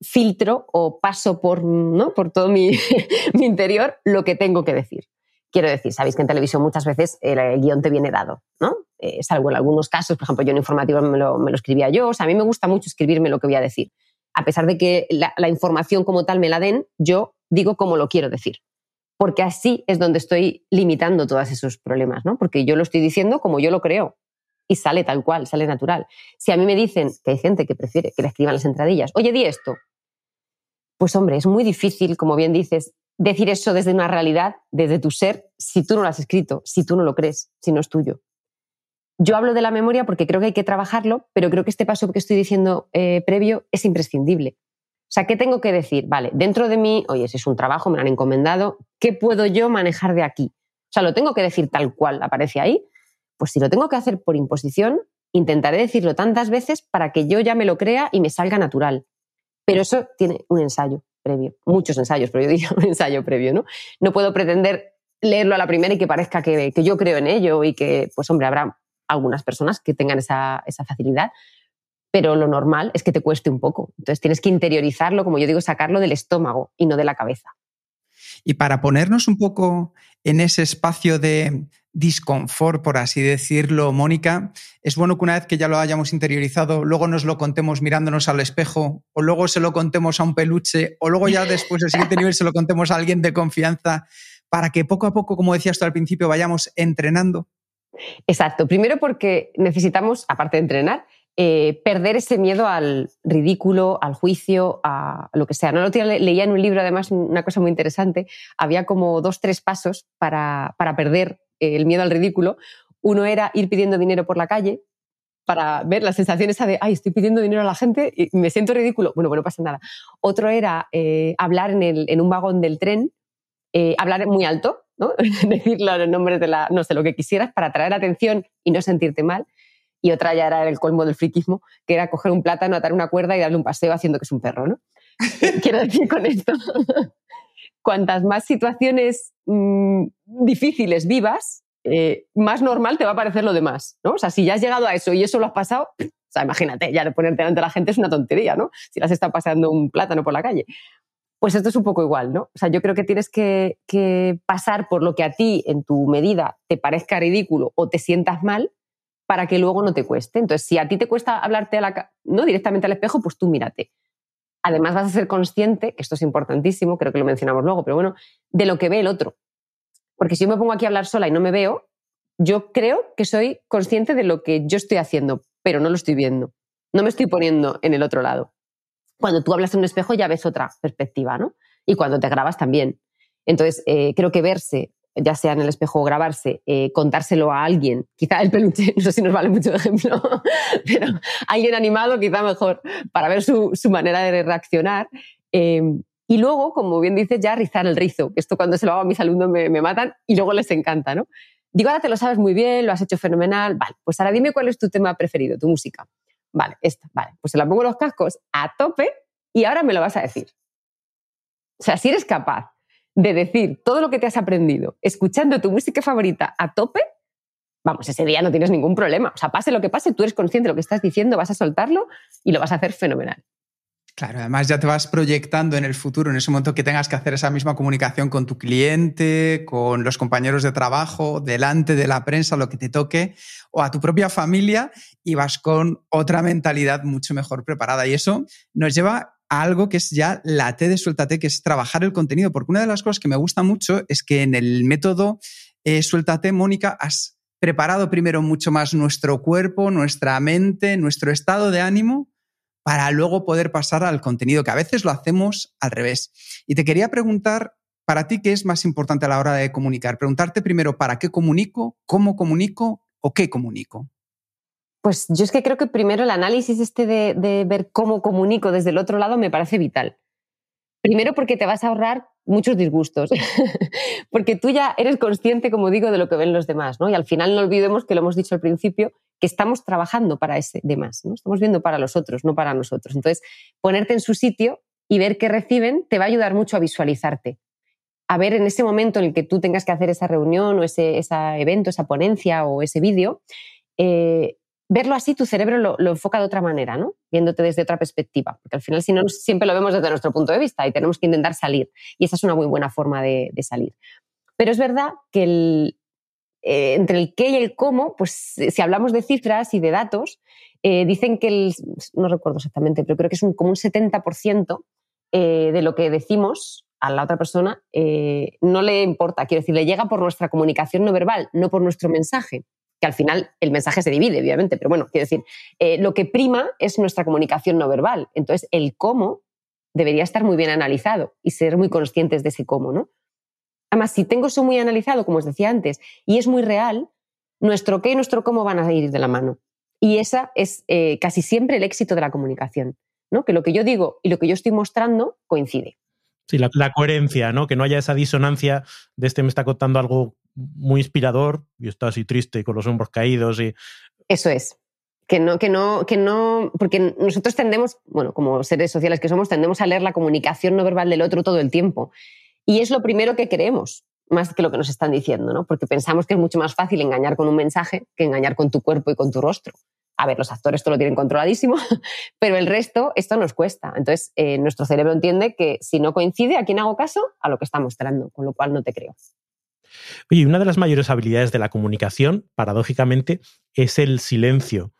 [0.00, 2.14] filtro o paso por, ¿no?
[2.14, 2.70] por todo mi,
[3.34, 5.04] interior lo que tengo que decir.
[5.50, 8.76] Quiero decir, sabéis que en televisión muchas veces el, el guion te viene dado, ¿no?
[8.98, 11.88] Eh, salvo en algunos casos, por ejemplo, yo en informativo me lo, me lo, escribía
[11.88, 13.90] yo, o sea, a mí me gusta mucho escribirme lo que voy a decir.
[14.34, 17.96] A pesar de que la, la información como tal me la den, yo digo como
[17.96, 18.56] lo quiero decir.
[19.16, 22.36] Porque así es donde estoy limitando todos esos problemas, ¿no?
[22.36, 24.16] Porque yo lo estoy diciendo como yo lo creo,
[24.68, 26.06] y sale tal cual, sale natural.
[26.36, 29.10] Si a mí me dicen que hay gente que prefiere que le escriban las entradillas,
[29.14, 29.76] oye, di esto,
[30.98, 35.10] pues hombre, es muy difícil, como bien dices, decir eso desde una realidad, desde tu
[35.10, 37.88] ser, si tú no lo has escrito, si tú no lo crees, si no es
[37.88, 38.20] tuyo.
[39.18, 41.84] Yo hablo de la memoria porque creo que hay que trabajarlo, pero creo que este
[41.84, 44.56] paso que estoy diciendo eh, previo es imprescindible.
[44.60, 46.06] O sea, ¿qué tengo que decir?
[46.06, 49.46] Vale, dentro de mí, oye, si es un trabajo, me lo han encomendado, ¿qué puedo
[49.46, 50.52] yo manejar de aquí?
[50.54, 52.86] O sea, lo tengo que decir tal cual aparece ahí.
[53.36, 55.00] Pues si lo tengo que hacer por imposición,
[55.32, 59.06] intentaré decirlo tantas veces para que yo ya me lo crea y me salga natural.
[59.64, 63.64] Pero eso tiene un ensayo previo, muchos ensayos, pero yo diría un ensayo previo, ¿no?
[64.00, 67.26] No puedo pretender leerlo a la primera y que parezca que, que yo creo en
[67.26, 71.30] ello y que, pues hombre, habrá algunas personas que tengan esa, esa facilidad,
[72.10, 73.92] pero lo normal es que te cueste un poco.
[73.98, 77.50] Entonces tienes que interiorizarlo, como yo digo, sacarlo del estómago y no de la cabeza.
[78.44, 79.94] Y para ponernos un poco
[80.24, 81.66] en ese espacio de,
[81.98, 86.84] disconfort, por así decirlo, Mónica, es bueno que una vez que ya lo hayamos interiorizado,
[86.84, 90.96] luego nos lo contemos mirándonos al espejo, o luego se lo contemos a un peluche,
[91.00, 94.06] o luego ya después del siguiente nivel se lo contemos a alguien de confianza,
[94.48, 97.48] para que poco a poco, como decías tú al principio, vayamos entrenando.
[98.26, 98.68] Exacto.
[98.68, 105.30] Primero porque necesitamos, aparte de entrenar, eh, perder ese miedo al ridículo, al juicio, a
[105.32, 105.72] lo que sea.
[105.72, 105.88] ¿no?
[105.88, 108.28] leía en un libro, además, una cosa muy interesante.
[108.56, 112.56] Había como dos, tres pasos para, para perder el miedo al ridículo.
[113.00, 114.82] Uno era ir pidiendo dinero por la calle
[115.44, 118.50] para ver la sensación esa de, ay, estoy pidiendo dinero a la gente y me
[118.50, 119.12] siento ridículo.
[119.14, 119.80] Bueno, bueno, pasa nada.
[120.20, 123.12] Otro era eh, hablar en, el, en, un vagón del tren,
[123.72, 125.12] eh, hablar muy alto, ¿no?
[125.48, 128.82] decir los nombres de la, no sé, lo que quisieras para atraer atención y no
[128.82, 129.46] sentirte mal
[130.00, 133.08] y otra ya era el colmo del friquismo, que era coger un plátano, atar una
[133.08, 134.80] cuerda y darle un paseo haciendo que es un perro, ¿no?
[135.62, 136.52] Quiero decir con esto,
[137.88, 140.08] cuantas más situaciones mm,
[140.44, 144.10] difíciles vivas, eh, más normal te va a parecer lo demás, ¿no?
[144.10, 146.44] O sea, si ya has llegado a eso y eso lo has pasado, o sea,
[146.44, 148.70] imagínate, ya ponerte delante de la gente es una tontería, ¿no?
[148.92, 150.66] Si las está pasando un plátano por la calle.
[151.38, 152.50] Pues esto es un poco igual, ¿no?
[152.54, 155.82] O sea, yo creo que tienes que, que pasar por lo que a ti, en
[155.82, 158.70] tu medida, te parezca ridículo o te sientas mal,
[159.26, 160.40] para que luego no te cueste.
[160.40, 163.48] Entonces, si a ti te cuesta hablarte a la, no directamente al espejo, pues tú
[163.48, 163.92] mírate.
[164.62, 167.94] Además, vas a ser consciente, que esto es importantísimo, creo que lo mencionamos luego, pero
[167.94, 168.14] bueno,
[168.50, 169.36] de lo que ve el otro.
[170.16, 171.88] Porque si yo me pongo aquí a hablar sola y no me veo,
[172.38, 176.14] yo creo que soy consciente de lo que yo estoy haciendo, pero no lo estoy
[176.14, 176.52] viendo.
[176.92, 178.52] No me estoy poniendo en el otro lado.
[179.18, 181.54] Cuando tú hablas en un espejo ya ves otra perspectiva, ¿no?
[181.84, 183.00] Y cuando te grabas también.
[183.46, 188.06] Entonces, eh, creo que verse ya sea en el espejo grabarse, eh, contárselo a alguien,
[188.16, 190.20] quizá el peluche, no sé si nos vale mucho de ejemplo,
[190.86, 191.06] pero
[191.46, 192.80] alguien animado quizá mejor
[193.12, 195.08] para ver su, manera de reaccionar.
[195.52, 198.92] Em, y luego, como bien dices, ya rizar el rizo, que esto cuando se lo
[198.92, 201.26] hago a mis alumnos me, me, matan y luego les encanta, ¿no?
[201.72, 204.52] Digo, ahora te lo sabes muy bien, lo has hecho fenomenal, vale, pues ahora dime
[204.52, 206.06] cuál es tu tema preferido, tu música.
[206.52, 209.10] Vale, esta, vale, pues se la pongo los cascos a tope
[209.52, 210.48] y ahora me lo vas a decir.
[211.78, 212.72] O sea, si eres capaz
[213.18, 217.00] de decir todo lo que te has aprendido escuchando tu música favorita a tope,
[217.84, 219.32] vamos, ese día no tienes ningún problema.
[219.34, 221.50] O sea, pase lo que pase, tú eres consciente de lo que estás diciendo, vas
[221.50, 222.06] a soltarlo
[222.44, 223.42] y lo vas a hacer fenomenal.
[224.18, 227.14] Claro, además ya te vas proyectando en el futuro, en ese momento que tengas que
[227.14, 232.24] hacer esa misma comunicación con tu cliente, con los compañeros de trabajo, delante de la
[232.24, 233.36] prensa, lo que te toque,
[233.70, 234.90] o a tu propia familia,
[235.22, 238.08] y vas con otra mentalidad mucho mejor preparada.
[238.08, 238.44] Y eso
[238.74, 242.50] nos lleva algo que es ya la T de Suéltate, que es trabajar el contenido.
[242.50, 245.38] Porque una de las cosas que me gusta mucho es que en el método
[245.84, 251.82] eh, Suéltate, Mónica, has preparado primero mucho más nuestro cuerpo, nuestra mente, nuestro estado de
[251.82, 252.28] ánimo
[252.88, 256.32] para luego poder pasar al contenido, que a veces lo hacemos al revés.
[256.66, 257.74] Y te quería preguntar,
[258.06, 260.16] para ti, ¿qué es más importante a la hora de comunicar?
[260.16, 261.98] Preguntarte primero, ¿para qué comunico?
[262.06, 263.02] ¿Cómo comunico?
[263.20, 264.08] ¿O qué comunico?
[265.02, 268.88] Pues yo es que creo que primero el análisis este de, ver cómo comunico desde
[268.88, 270.16] el otro lado me parece vital.
[271.02, 273.30] Primero porque te vas a ahorrar muchos disgustos,
[274.30, 277.08] porque tú ya eres consciente, como digo, de lo que ven los demás, ¿no?
[277.08, 280.56] Y al final no olvidemos que lo hemos dicho al principio, que estamos trabajando para
[280.58, 281.34] ese demás, ¿no?
[281.34, 283.14] Estamos viendo para los otros, no para nosotros.
[283.14, 283.42] Entonces,
[283.80, 287.58] ponerte en su sitio y ver qué reciben te va a ayudar mucho a visualizarte.
[288.26, 290.82] A ver en ese momento en el que tú tengas que hacer esa reunión o
[290.82, 291.20] ese,
[291.58, 293.42] evento, esa ponencia o ese vídeo,
[293.96, 294.56] eh,
[294.88, 297.14] verlo así, tu cerebro lo, enfoca de otra manera, ¿no?
[297.30, 298.58] Viéndote desde otra perspectiva.
[298.62, 301.18] Porque al final, si no, siempre lo vemos desde nuestro punto de vista y tenemos
[301.18, 301.90] que intentar salir.
[302.18, 303.94] Y esa es una muy buena forma de, salir.
[304.56, 305.94] Pero es verdad que
[306.62, 310.40] eh, entre el qué y el cómo, pues si hablamos de cifras y de datos,
[310.82, 311.74] eh, dicen que el,
[312.14, 314.84] no recuerdo exactamente, pero creo que es un, como un 70%
[315.32, 317.80] eh, de lo que decimos a la otra persona
[318.60, 322.08] no le importa, quiero decir, le llega por nuestra comunicación no verbal, no por nuestro
[322.08, 322.64] mensaje
[323.00, 325.44] que al final el mensaje se divide, obviamente, pero bueno, quiero decir,
[325.78, 328.28] eh, lo que prima es nuestra comunicación no verbal.
[328.34, 329.42] Entonces, el cómo
[329.94, 333.10] debería estar muy bien analizado y ser muy conscientes de ese cómo, ¿no?
[333.90, 337.08] Además, si tengo eso muy analizado, como os decía antes, y es muy real,
[337.60, 339.58] nuestro qué y nuestro cómo van a ir de la mano.
[340.00, 342.96] Y esa es eh, casi siempre el éxito de la comunicación,
[343.30, 343.44] ¿no?
[343.44, 345.98] Que lo que yo digo y lo que yo estoy mostrando coincide.
[346.48, 347.66] Sí, la, la, coherencia, ¿no?
[347.66, 348.84] Que no haya esa disonancia
[349.16, 353.10] de este me está contando algo muy inspirador y está así triste con los hombros
[353.10, 353.74] caídos y...
[354.28, 354.76] Eso es.
[355.26, 359.48] Que no, que no, que no, porque nosotros tendemos, bueno, como seres sociales que somos,
[359.48, 362.10] tendemos a leer la comunicación no verbal del otro todo el tiempo.
[362.64, 365.64] Y es lo primero que creemos, más que lo que nos están diciendo, ¿no?
[365.64, 368.80] Porque pensamos que es mucho más fácil engañar con un mensaje que engañar con tu
[368.80, 369.74] cuerpo y con tu rostro.
[370.16, 371.76] A ver, los actores esto lo tienen controladísimo,
[372.40, 373.92] pero el resto, esto nos cuesta.
[373.96, 377.20] Entonces, eh, nuestro cerebro entiende que si no coincide, ¿a quién hago caso?
[377.40, 379.14] A lo que está mostrando, con lo cual no te creo.
[380.30, 383.40] Oye, una de las mayores habilidades de la comunicación, paradójicamente,
[383.74, 384.92] es el silencio.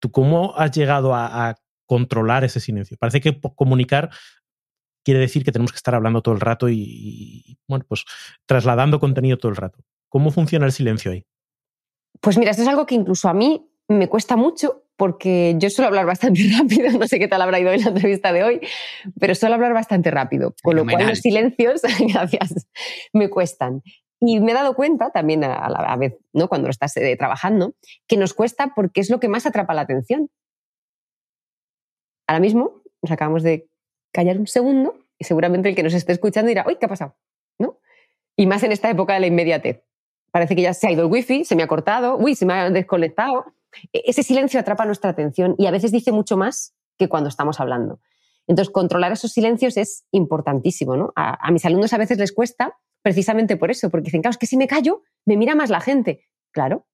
[0.00, 1.56] ¿Tú cómo has llegado a,
[1.86, 2.96] controlar ese silencio?
[2.98, 4.10] Parece que comunicar
[5.04, 8.06] quiere decir que tenemos que estar hablando todo el rato y, bueno, pues
[8.46, 9.84] trasladando contenido todo el rato.
[10.08, 11.26] ¿Cómo funciona el silencio ahí?
[12.22, 15.88] Pues mira, esto es algo que incluso a mí me cuesta mucho porque yo suelo
[15.88, 18.60] hablar bastante rápido, no sé qué tal habrá ido en la entrevista de hoy,
[19.18, 21.82] pero suelo hablar bastante rápido, con lo cual los silencios,
[22.12, 22.68] gracias,
[23.12, 23.82] me cuestan.
[24.26, 26.48] Y me he dado cuenta también a la vez, ¿no?
[26.48, 27.74] cuando estás eh, trabajando,
[28.06, 30.30] que nos cuesta porque es lo que más atrapa la atención.
[32.26, 33.68] Ahora mismo nos acabamos de
[34.12, 37.16] callar un segundo y seguramente el que nos esté escuchando dirá, uy, ¿qué ha pasado?
[37.58, 37.78] ¿No?
[38.34, 39.84] Y más en esta época de la inmediatez.
[40.30, 42.54] Parece que ya se ha ido el wifi, se me ha cortado, uy, se me
[42.54, 43.44] ha desconectado.
[43.92, 47.60] E-, ese silencio atrapa nuestra atención y a veces dice mucho más que cuando estamos
[47.60, 48.00] hablando.
[48.46, 50.96] Entonces, controlar esos silencios es importantísimo.
[50.96, 51.12] ¿no?
[51.16, 54.46] A, mis alumnos a veces les cuesta precisamente por eso, porque dicen, claro, es que
[54.46, 56.26] si me callo, me mira más la gente.
[56.52, 56.86] Claro,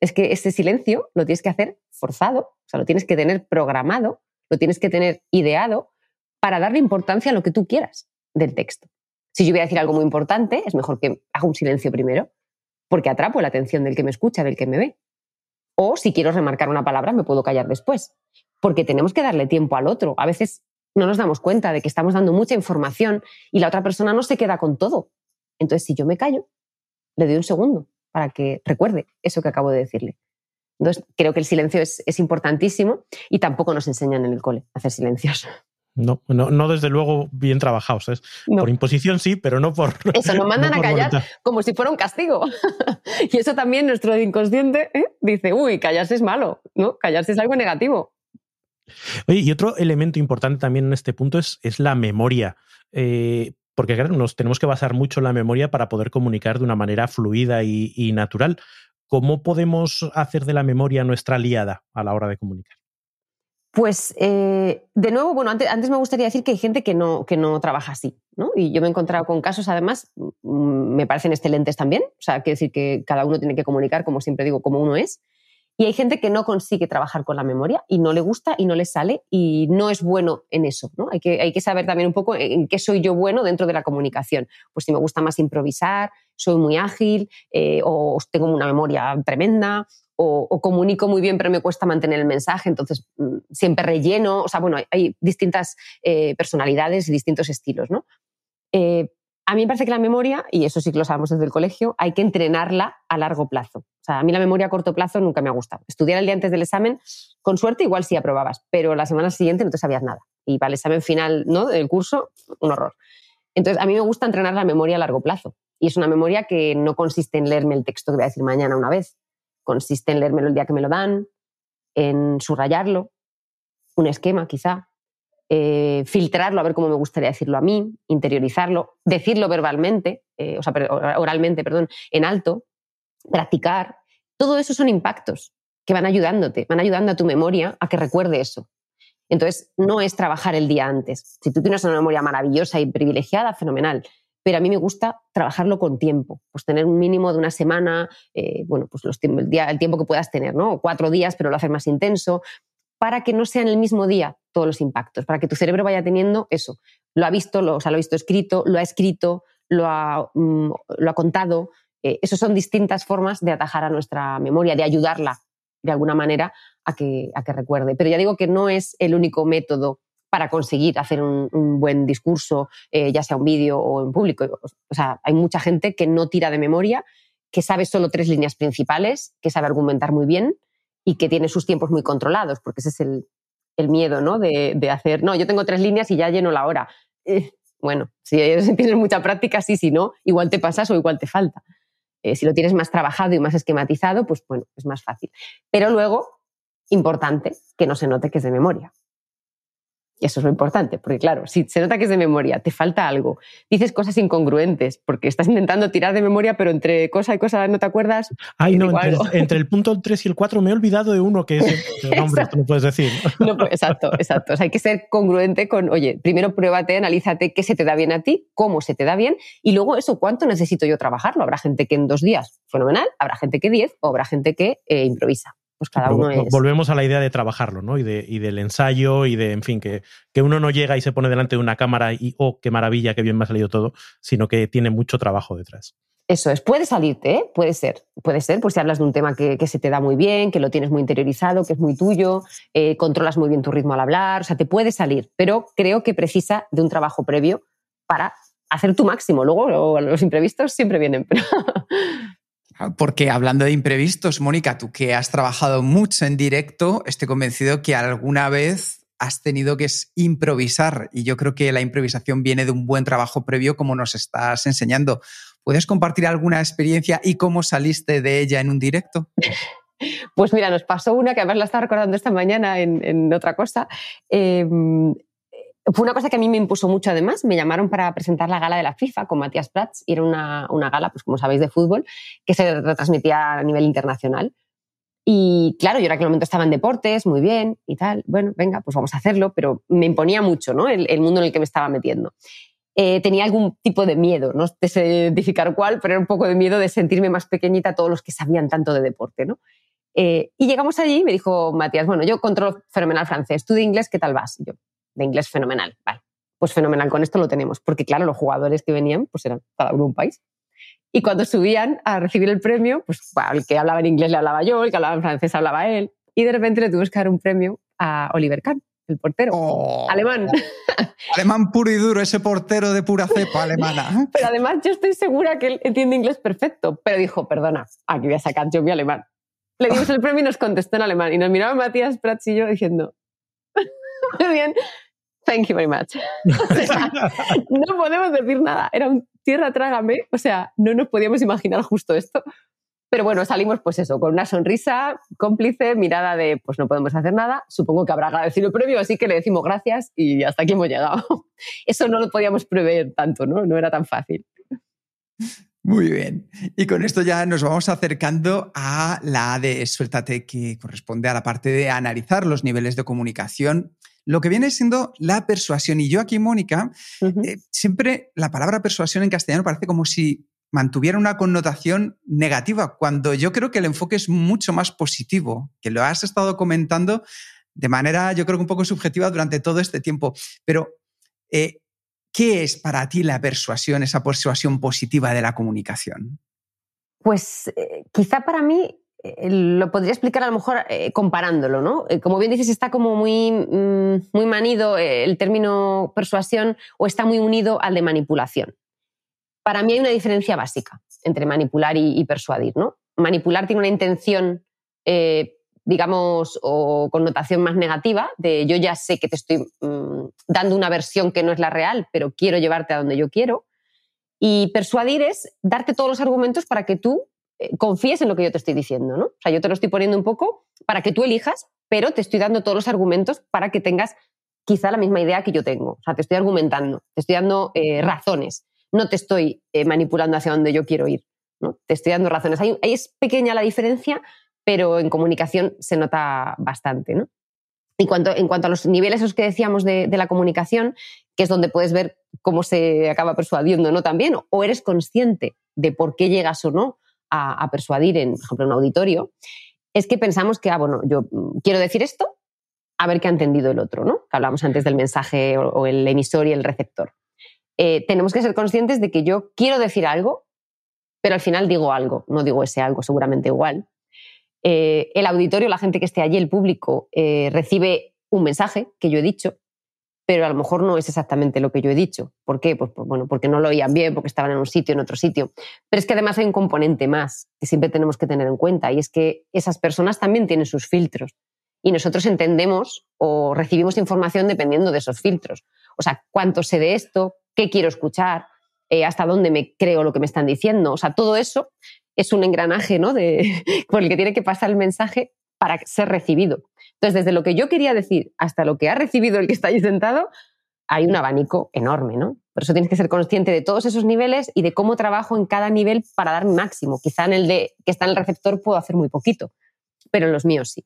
[0.00, 3.46] es que ese silencio lo tienes que hacer forzado, o sea, lo tienes que tener
[3.46, 5.92] programado, lo tienes que tener ideado
[6.40, 8.88] para darle importancia a lo que tú quieras del texto.
[9.34, 12.32] Si yo voy a decir algo muy importante, es mejor que haga un silencio primero,
[12.88, 14.98] porque atrapo la atención del que me escucha, del que me ve.
[15.76, 18.16] O si quiero remarcar una palabra, me puedo callar después,
[18.58, 20.14] porque tenemos que darle tiempo al otro.
[20.16, 20.64] A veces
[20.94, 24.22] no nos damos cuenta de que estamos dando mucha información y la otra persona no
[24.22, 25.10] se queda con todo.
[25.58, 26.48] Entonces, si yo me callo,
[27.16, 30.16] le doy un segundo para que recuerde eso que acabo de decirle.
[30.78, 34.64] Entonces, creo que el silencio es, es importantísimo y tampoco nos enseñan en el cole
[34.74, 35.46] a hacer silencios.
[35.98, 38.08] No, no, no desde luego bien trabajados.
[38.08, 38.14] ¿eh?
[38.46, 39.94] Por imposición sí, pero no por.
[40.14, 41.10] Eso, nos mandan a callar
[41.42, 42.44] como si fuera un castigo.
[43.32, 45.06] y eso también nuestro inconsciente ¿eh?
[45.20, 46.98] dice, uy, callarse es malo, ¿no?
[46.98, 48.14] Callarse es algo negativo.
[49.26, 52.56] Oye, y otro elemento importante también en este punto es, es la memoria.
[52.92, 56.64] Eh, porque claro, nos tenemos que basar mucho en la memoria para poder comunicar de
[56.64, 58.58] una manera fluida y, natural.
[59.06, 62.76] ¿Cómo podemos hacer de la memoria nuestra aliada a la hora de comunicar?
[63.70, 67.24] Pues, eh, de nuevo, bueno, antes, antes, me gustaría decir que hay gente que no,
[67.24, 68.50] que no trabaja así, ¿no?
[68.56, 72.02] Y yo me he encontrado con casos, además, mm, me parecen excelentes también.
[72.02, 74.96] O sea, quiero decir que cada uno tiene que comunicar, como siempre digo, como uno
[74.96, 75.20] es.
[75.80, 78.66] Y hay gente que no consigue trabajar con la memoria y no le gusta y
[78.66, 81.06] no le sale y no es bueno en eso, ¿no?
[81.12, 83.72] Hay que, hay que saber también un poco en qué soy yo bueno dentro de
[83.72, 84.48] la comunicación.
[84.72, 89.86] Pues si me gusta más improvisar, soy muy ágil eh, o tengo una memoria tremenda
[90.16, 94.48] o, comunico muy bien pero me cuesta mantener el mensaje, entonces mm, siempre relleno, o
[94.48, 98.04] sea, bueno, hay, distintas eh, personalidades y distintos estilos, ¿no?
[98.72, 99.12] Eh,
[99.50, 101.50] a mí me parece que la memoria, y eso sí que lo sabemos desde el
[101.50, 103.78] colegio, hay que entrenarla a largo plazo.
[103.78, 105.82] O sea, a mí la memoria a corto plazo nunca me ha gustado.
[105.88, 107.00] Estudiar el día antes del examen,
[107.40, 110.18] con suerte igual sí aprobabas, pero la semana siguiente no te sabías nada.
[110.44, 111.64] Y para el examen final ¿no?
[111.64, 112.28] del curso,
[112.60, 112.94] un horror.
[113.54, 115.56] Entonces, a mí me gusta entrenar la memoria a largo plazo.
[115.80, 118.42] Y es una memoria que no consiste en leerme el texto que voy a decir
[118.42, 119.16] mañana una vez,
[119.64, 121.26] consiste en leérmelo el día que me lo dan,
[121.94, 123.12] en subrayarlo,
[123.96, 124.87] un esquema quizá,
[125.48, 130.62] eh, filtrarlo a ver cómo me gustaría decirlo a mí, interiorizarlo, decirlo verbalmente, eh, o
[130.62, 130.72] sea,
[131.18, 132.64] oralmente, perdón, en alto,
[133.30, 133.96] practicar.
[134.36, 135.52] Todo eso son impactos
[135.86, 138.68] que van ayudándote, van ayudando a tu memoria a que recuerde eso.
[139.30, 141.38] Entonces, no es trabajar el día antes.
[141.42, 144.02] Si tú tienes una memoria maravillosa y privilegiada, fenomenal
[144.48, 148.08] pero a mí me gusta trabajarlo con tiempo, pues tener un mínimo de una semana,
[148.32, 150.80] eh, bueno, pues los, el, el, tiempo que puedas tener, ¿no?
[150.80, 152.40] Cuatro días, pero lo haces más intenso,
[152.98, 155.84] para que no sea en el mismo día todos los impactos, para que tu cerebro
[155.84, 156.78] vaya teniendo eso.
[157.14, 160.72] Lo ha visto, lo, ha visto escrito, lo ha escrito, lo ha, mm,
[161.14, 161.70] contado.
[162.02, 165.38] Eh, Esas son distintas formas de atajar a nuestra memoria, de ayudarla
[165.82, 166.52] de alguna manera
[166.84, 167.94] a que, a que recuerde.
[167.94, 172.68] Pero ya digo que no es el único método para conseguir hacer un, buen discurso,
[172.90, 174.60] eh, ya sea un vídeo o en público.
[174.62, 177.04] O sea, hay mucha gente que no tira de memoria,
[177.50, 180.56] que sabe solo tres líneas principales, que sabe argumentar muy bien
[181.08, 184.38] y que tiene sus tiempos muy controlados, porque ese es el, miedo, ¿no?
[184.38, 186.86] De, hacer, no, yo tengo tres líneas y ya lleno la hora.
[187.24, 188.36] Eh, bueno, si
[188.76, 191.62] tienes mucha práctica, sí, si no, igual te pasas o igual te falta.
[192.22, 195.30] Eh, si lo tienes más trabajado y más esquematizado, pues bueno, es más fácil.
[195.70, 196.28] Pero luego,
[196.90, 198.92] importante, que no se note que es de memoria.
[200.20, 202.70] Y eso es lo importante, porque claro, si se nota que es de memoria, te
[202.70, 203.38] falta algo,
[203.70, 207.78] dices cosas incongruentes, porque estás intentando tirar de memoria, pero entre cosa y cosa no
[207.78, 208.34] te acuerdas.
[208.56, 208.90] Ay, no,
[209.32, 212.10] entre, el punto 3 y el 4 me he olvidado de uno que es el
[212.16, 213.12] nombre, no puedes decir.
[213.38, 214.54] No, pues, exacto, exacto.
[214.54, 217.94] O sea, hay que ser congruente con, oye, primero pruébate, analízate qué se te da
[217.94, 221.42] bien a ti, cómo se te da bien, y luego eso, cuánto necesito yo trabajarlo.
[221.42, 224.80] Habrá gente que en dos días, fenomenal, habrá gente que diez, o habrá gente que
[224.86, 226.44] eh, improvisa pues cada uno es...
[226.50, 227.98] Volvemos a la idea de trabajarlo, ¿no?
[227.98, 230.02] Y, de, y del ensayo y de, en fin, que,
[230.32, 233.14] que, uno no llega y se pone delante de una cámara y, oh, qué maravilla,
[233.14, 235.94] qué bien me ha salido todo, sino que tiene mucho trabajo detrás.
[236.28, 237.50] Eso es, puede salirte, ¿eh?
[237.54, 240.14] puede ser, puede ser, pues si hablas de un tema que, se te da muy
[240.14, 242.42] bien, que lo tienes muy interiorizado, que es muy tuyo,
[242.74, 246.02] eh, controlas muy bien tu ritmo al hablar, o sea, te puede salir, pero creo
[246.02, 247.62] que precisa de un trabajo previo
[248.06, 248.34] para
[248.68, 249.42] hacer tu máximo.
[249.42, 251.26] Luego los imprevistos siempre vienen.
[251.36, 252.37] Ah,
[252.96, 257.94] porque hablando de imprevistos, Mónica, tú que has trabajado mucho en directo, estoy convencido que
[257.94, 262.86] alguna vez has tenido que improvisar y yo creo que la improvisación viene de un
[262.86, 265.20] buen trabajo previo como nos estás enseñando.
[265.64, 269.28] ¿Puedes compartir alguna experiencia y cómo saliste de ella en un directo?
[270.36, 273.88] Pues mira, nos pasó una que además la estaba recordando esta mañana en, otra cosa.
[274.28, 275.12] Em,
[275.92, 277.44] fue una cosa que a mí me impuso mucho además.
[277.44, 280.66] Me llamaron para presentar la gala de la FIFA con Matías Prats y era una,
[280.70, 282.04] una gala, pues como sabéis, de fútbol
[282.44, 284.52] que se retransmitía a nivel internacional.
[285.24, 288.24] Y claro, yo en aquel momento estaba en deportes, muy bien y tal.
[288.26, 290.88] Bueno, venga, pues vamos a hacerlo, pero me imponía mucho ¿no?
[290.88, 292.32] el, mundo en el que me estaba metiendo.
[292.94, 296.54] Eh, tenía algún tipo de miedo, no sé identificar cuál, pero era un poco de
[296.54, 299.44] miedo de sentirme más pequeñita a todos los que sabían tanto de deporte.
[299.44, 299.60] ¿no?
[300.14, 303.82] Eh, y llegamos allí y me dijo Matías, bueno, yo controlo fenomenal francés, tú de
[303.82, 304.56] inglés, ¿qué tal vas?
[304.66, 304.72] yo,
[305.18, 306.20] de inglés fenomenal, vale.
[306.58, 309.92] Pues fenomenal, con esto lo tenemos, porque claro, los jugadores que venían pues eran cada
[309.92, 310.40] uno un país.
[311.12, 313.20] Y cuando subían a recibir el premio, pues
[313.52, 316.12] el que hablaba en inglés le hablaba yo, el que hablaba en francés hablaba él.
[316.34, 319.52] Y de repente le tuvimos que dar un premio a Oliver Kahn el portero.
[319.54, 320.06] Oh.
[320.10, 320.46] alemán.
[321.34, 324.28] Alemán puro y duro, ese portero de pura cepa alemana.
[324.32, 328.34] Pero además yo estoy segura que él entiende inglés perfecto, pero dijo, perdona, aquí voy
[328.34, 329.24] a sacar yo mi alemán.
[329.78, 331.32] Le dimos el premio y nos contestó en alemán.
[331.32, 333.14] Y nos miraba Matías Prats y yo diciendo,
[334.38, 334.74] muy bien,
[335.48, 336.14] thank you very much.
[336.44, 338.88] no podemos decir nada.
[338.92, 340.28] Era un tierra trágame.
[340.30, 342.42] O sea, no nos podíamos imaginar justo esto.
[343.10, 347.32] Pero bueno, salimos pues eso, con una sonrisa cómplice, mirada de pues no podemos hacer
[347.32, 350.74] nada, supongo que habrá agradecido el premio, así que le decimos gracias y hasta aquí
[350.74, 351.24] hemos llegado.
[351.86, 353.64] Eso no lo podíamos prever tanto, ¿no?
[353.64, 354.44] No era tan fácil.
[355.82, 356.50] Muy bien.
[356.76, 361.42] Y con esto ya nos vamos acercando a la de suéltate, que corresponde a la
[361.42, 363.96] parte de analizar los niveles de comunicación.
[364.28, 366.02] Lo que viene siendo la persuasión.
[366.02, 371.16] Y yo aquí, Mónica, eh, siempre la palabra persuasión en castellano parece como si mantuviera
[371.16, 376.02] una connotación negativa, cuando yo creo que el enfoque es mucho más positivo, que lo
[376.02, 377.24] has estado comentando
[377.72, 380.34] de manera, yo creo que un poco subjetiva durante todo este tiempo.
[380.66, 380.90] Pero,
[381.50, 381.80] eh,
[382.30, 386.38] ¿qué es para ti la persuasión, esa persuasión positiva de la comunicación?
[387.20, 392.06] Pues eh, quizá para mí lo podría explicar a lo mejor comparándolo, ¿no?
[392.22, 397.38] como bien dices, está como muy, mm, muy manido el término persuasión o está muy
[397.38, 398.74] unido al de manipulación
[399.68, 402.74] para mí hay una diferencia básica entre manipular y, persuadir.
[402.74, 402.96] ¿no?
[403.16, 404.64] Manipular tiene una intención,
[405.04, 410.74] eh, digamos, o connotación más negativa, de yo ya sé que te estoy mm, dando
[410.74, 413.66] una versión que no es la real, pero quiero llevarte a donde yo quiero.
[414.40, 417.37] Y persuadir es darte todos los argumentos para que tú eh,
[417.78, 419.16] confíes en lo que yo te estoy diciendo.
[419.16, 419.24] ¿no?
[419.26, 422.20] O sea, yo te lo estoy poniendo un poco para que tú elijas, pero te
[422.20, 424.14] estoy dando todos los argumentos para que tengas
[424.64, 425.92] quizá la misma idea que yo tengo.
[425.92, 430.36] O sea, te estoy argumentando, te estoy dando eh, razones no te estoy eh, manipulando
[430.36, 431.24] hacia donde yo quiero ir.
[431.60, 431.78] ¿no?
[431.86, 432.60] Te estoy dando razones.
[432.60, 434.22] Ahí, es pequeña la diferencia,
[434.64, 437.14] pero en comunicación se nota bastante.
[437.14, 437.28] ¿no?
[437.98, 440.94] Y cuanto, en cuanto a los niveles esos que decíamos de, la comunicación,
[441.36, 445.92] que es donde puedes ver cómo se acaba persuadiendo no también, o eres consciente de
[445.92, 446.98] por qué llegas o no
[447.30, 449.32] a, persuadir en, por ejemplo, un auditorio,
[449.94, 452.36] es que pensamos que, ah, bueno, yo mm, quiero decir esto,
[452.98, 454.26] a ver qué ha entendido el otro, ¿no?
[454.30, 457.12] Que hablamos antes del mensaje o el emisor y el receptor.
[457.78, 460.46] Eh, tenemos que ser conscientes de que yo quiero decir algo,
[461.22, 463.88] pero al final digo algo, no digo ese algo, seguramente igual.
[464.64, 469.10] Eh, el auditorio, la gente que esté allí, el público, eh, recibe un mensaje que
[469.10, 469.58] yo he dicho,
[470.28, 472.34] pero a lo mejor no es exactamente lo que yo he dicho.
[472.44, 472.76] ¿Por qué?
[472.76, 475.52] Pues, bueno, porque no lo oían bien, porque estaban en un sitio, en otro sitio.
[475.88, 478.92] Pero es que además hay un componente más que siempre tenemos que tener en cuenta
[478.92, 481.34] y es que esas personas también tienen sus filtros
[481.82, 485.64] y nosotros entendemos o recibimos información dependiendo de esos filtros.
[485.96, 488.48] O sea, cuánto sé de esto, qué quiero escuchar,
[488.90, 490.92] eh, hasta dónde me creo lo que me están diciendo.
[490.92, 491.70] O sea, todo eso
[492.16, 493.14] es un engranaje ¿no?
[493.88, 496.64] por el que tiene que pasar el mensaje para ser recibido.
[497.00, 499.68] Entonces, desde lo que yo quería decir hasta lo que ha recibido el que está
[499.68, 500.28] ahí sentado,
[500.88, 502.38] hay un abanico enorme, ¿no?
[502.54, 505.46] Por eso tienes que ser consciente de todos esos niveles y de cómo trabajo en
[505.46, 506.98] cada nivel para dar mi máximo.
[507.00, 509.52] Quizá en el de que está en el receptor puedo hacer muy poquito,
[510.10, 510.84] pero en los míos sí.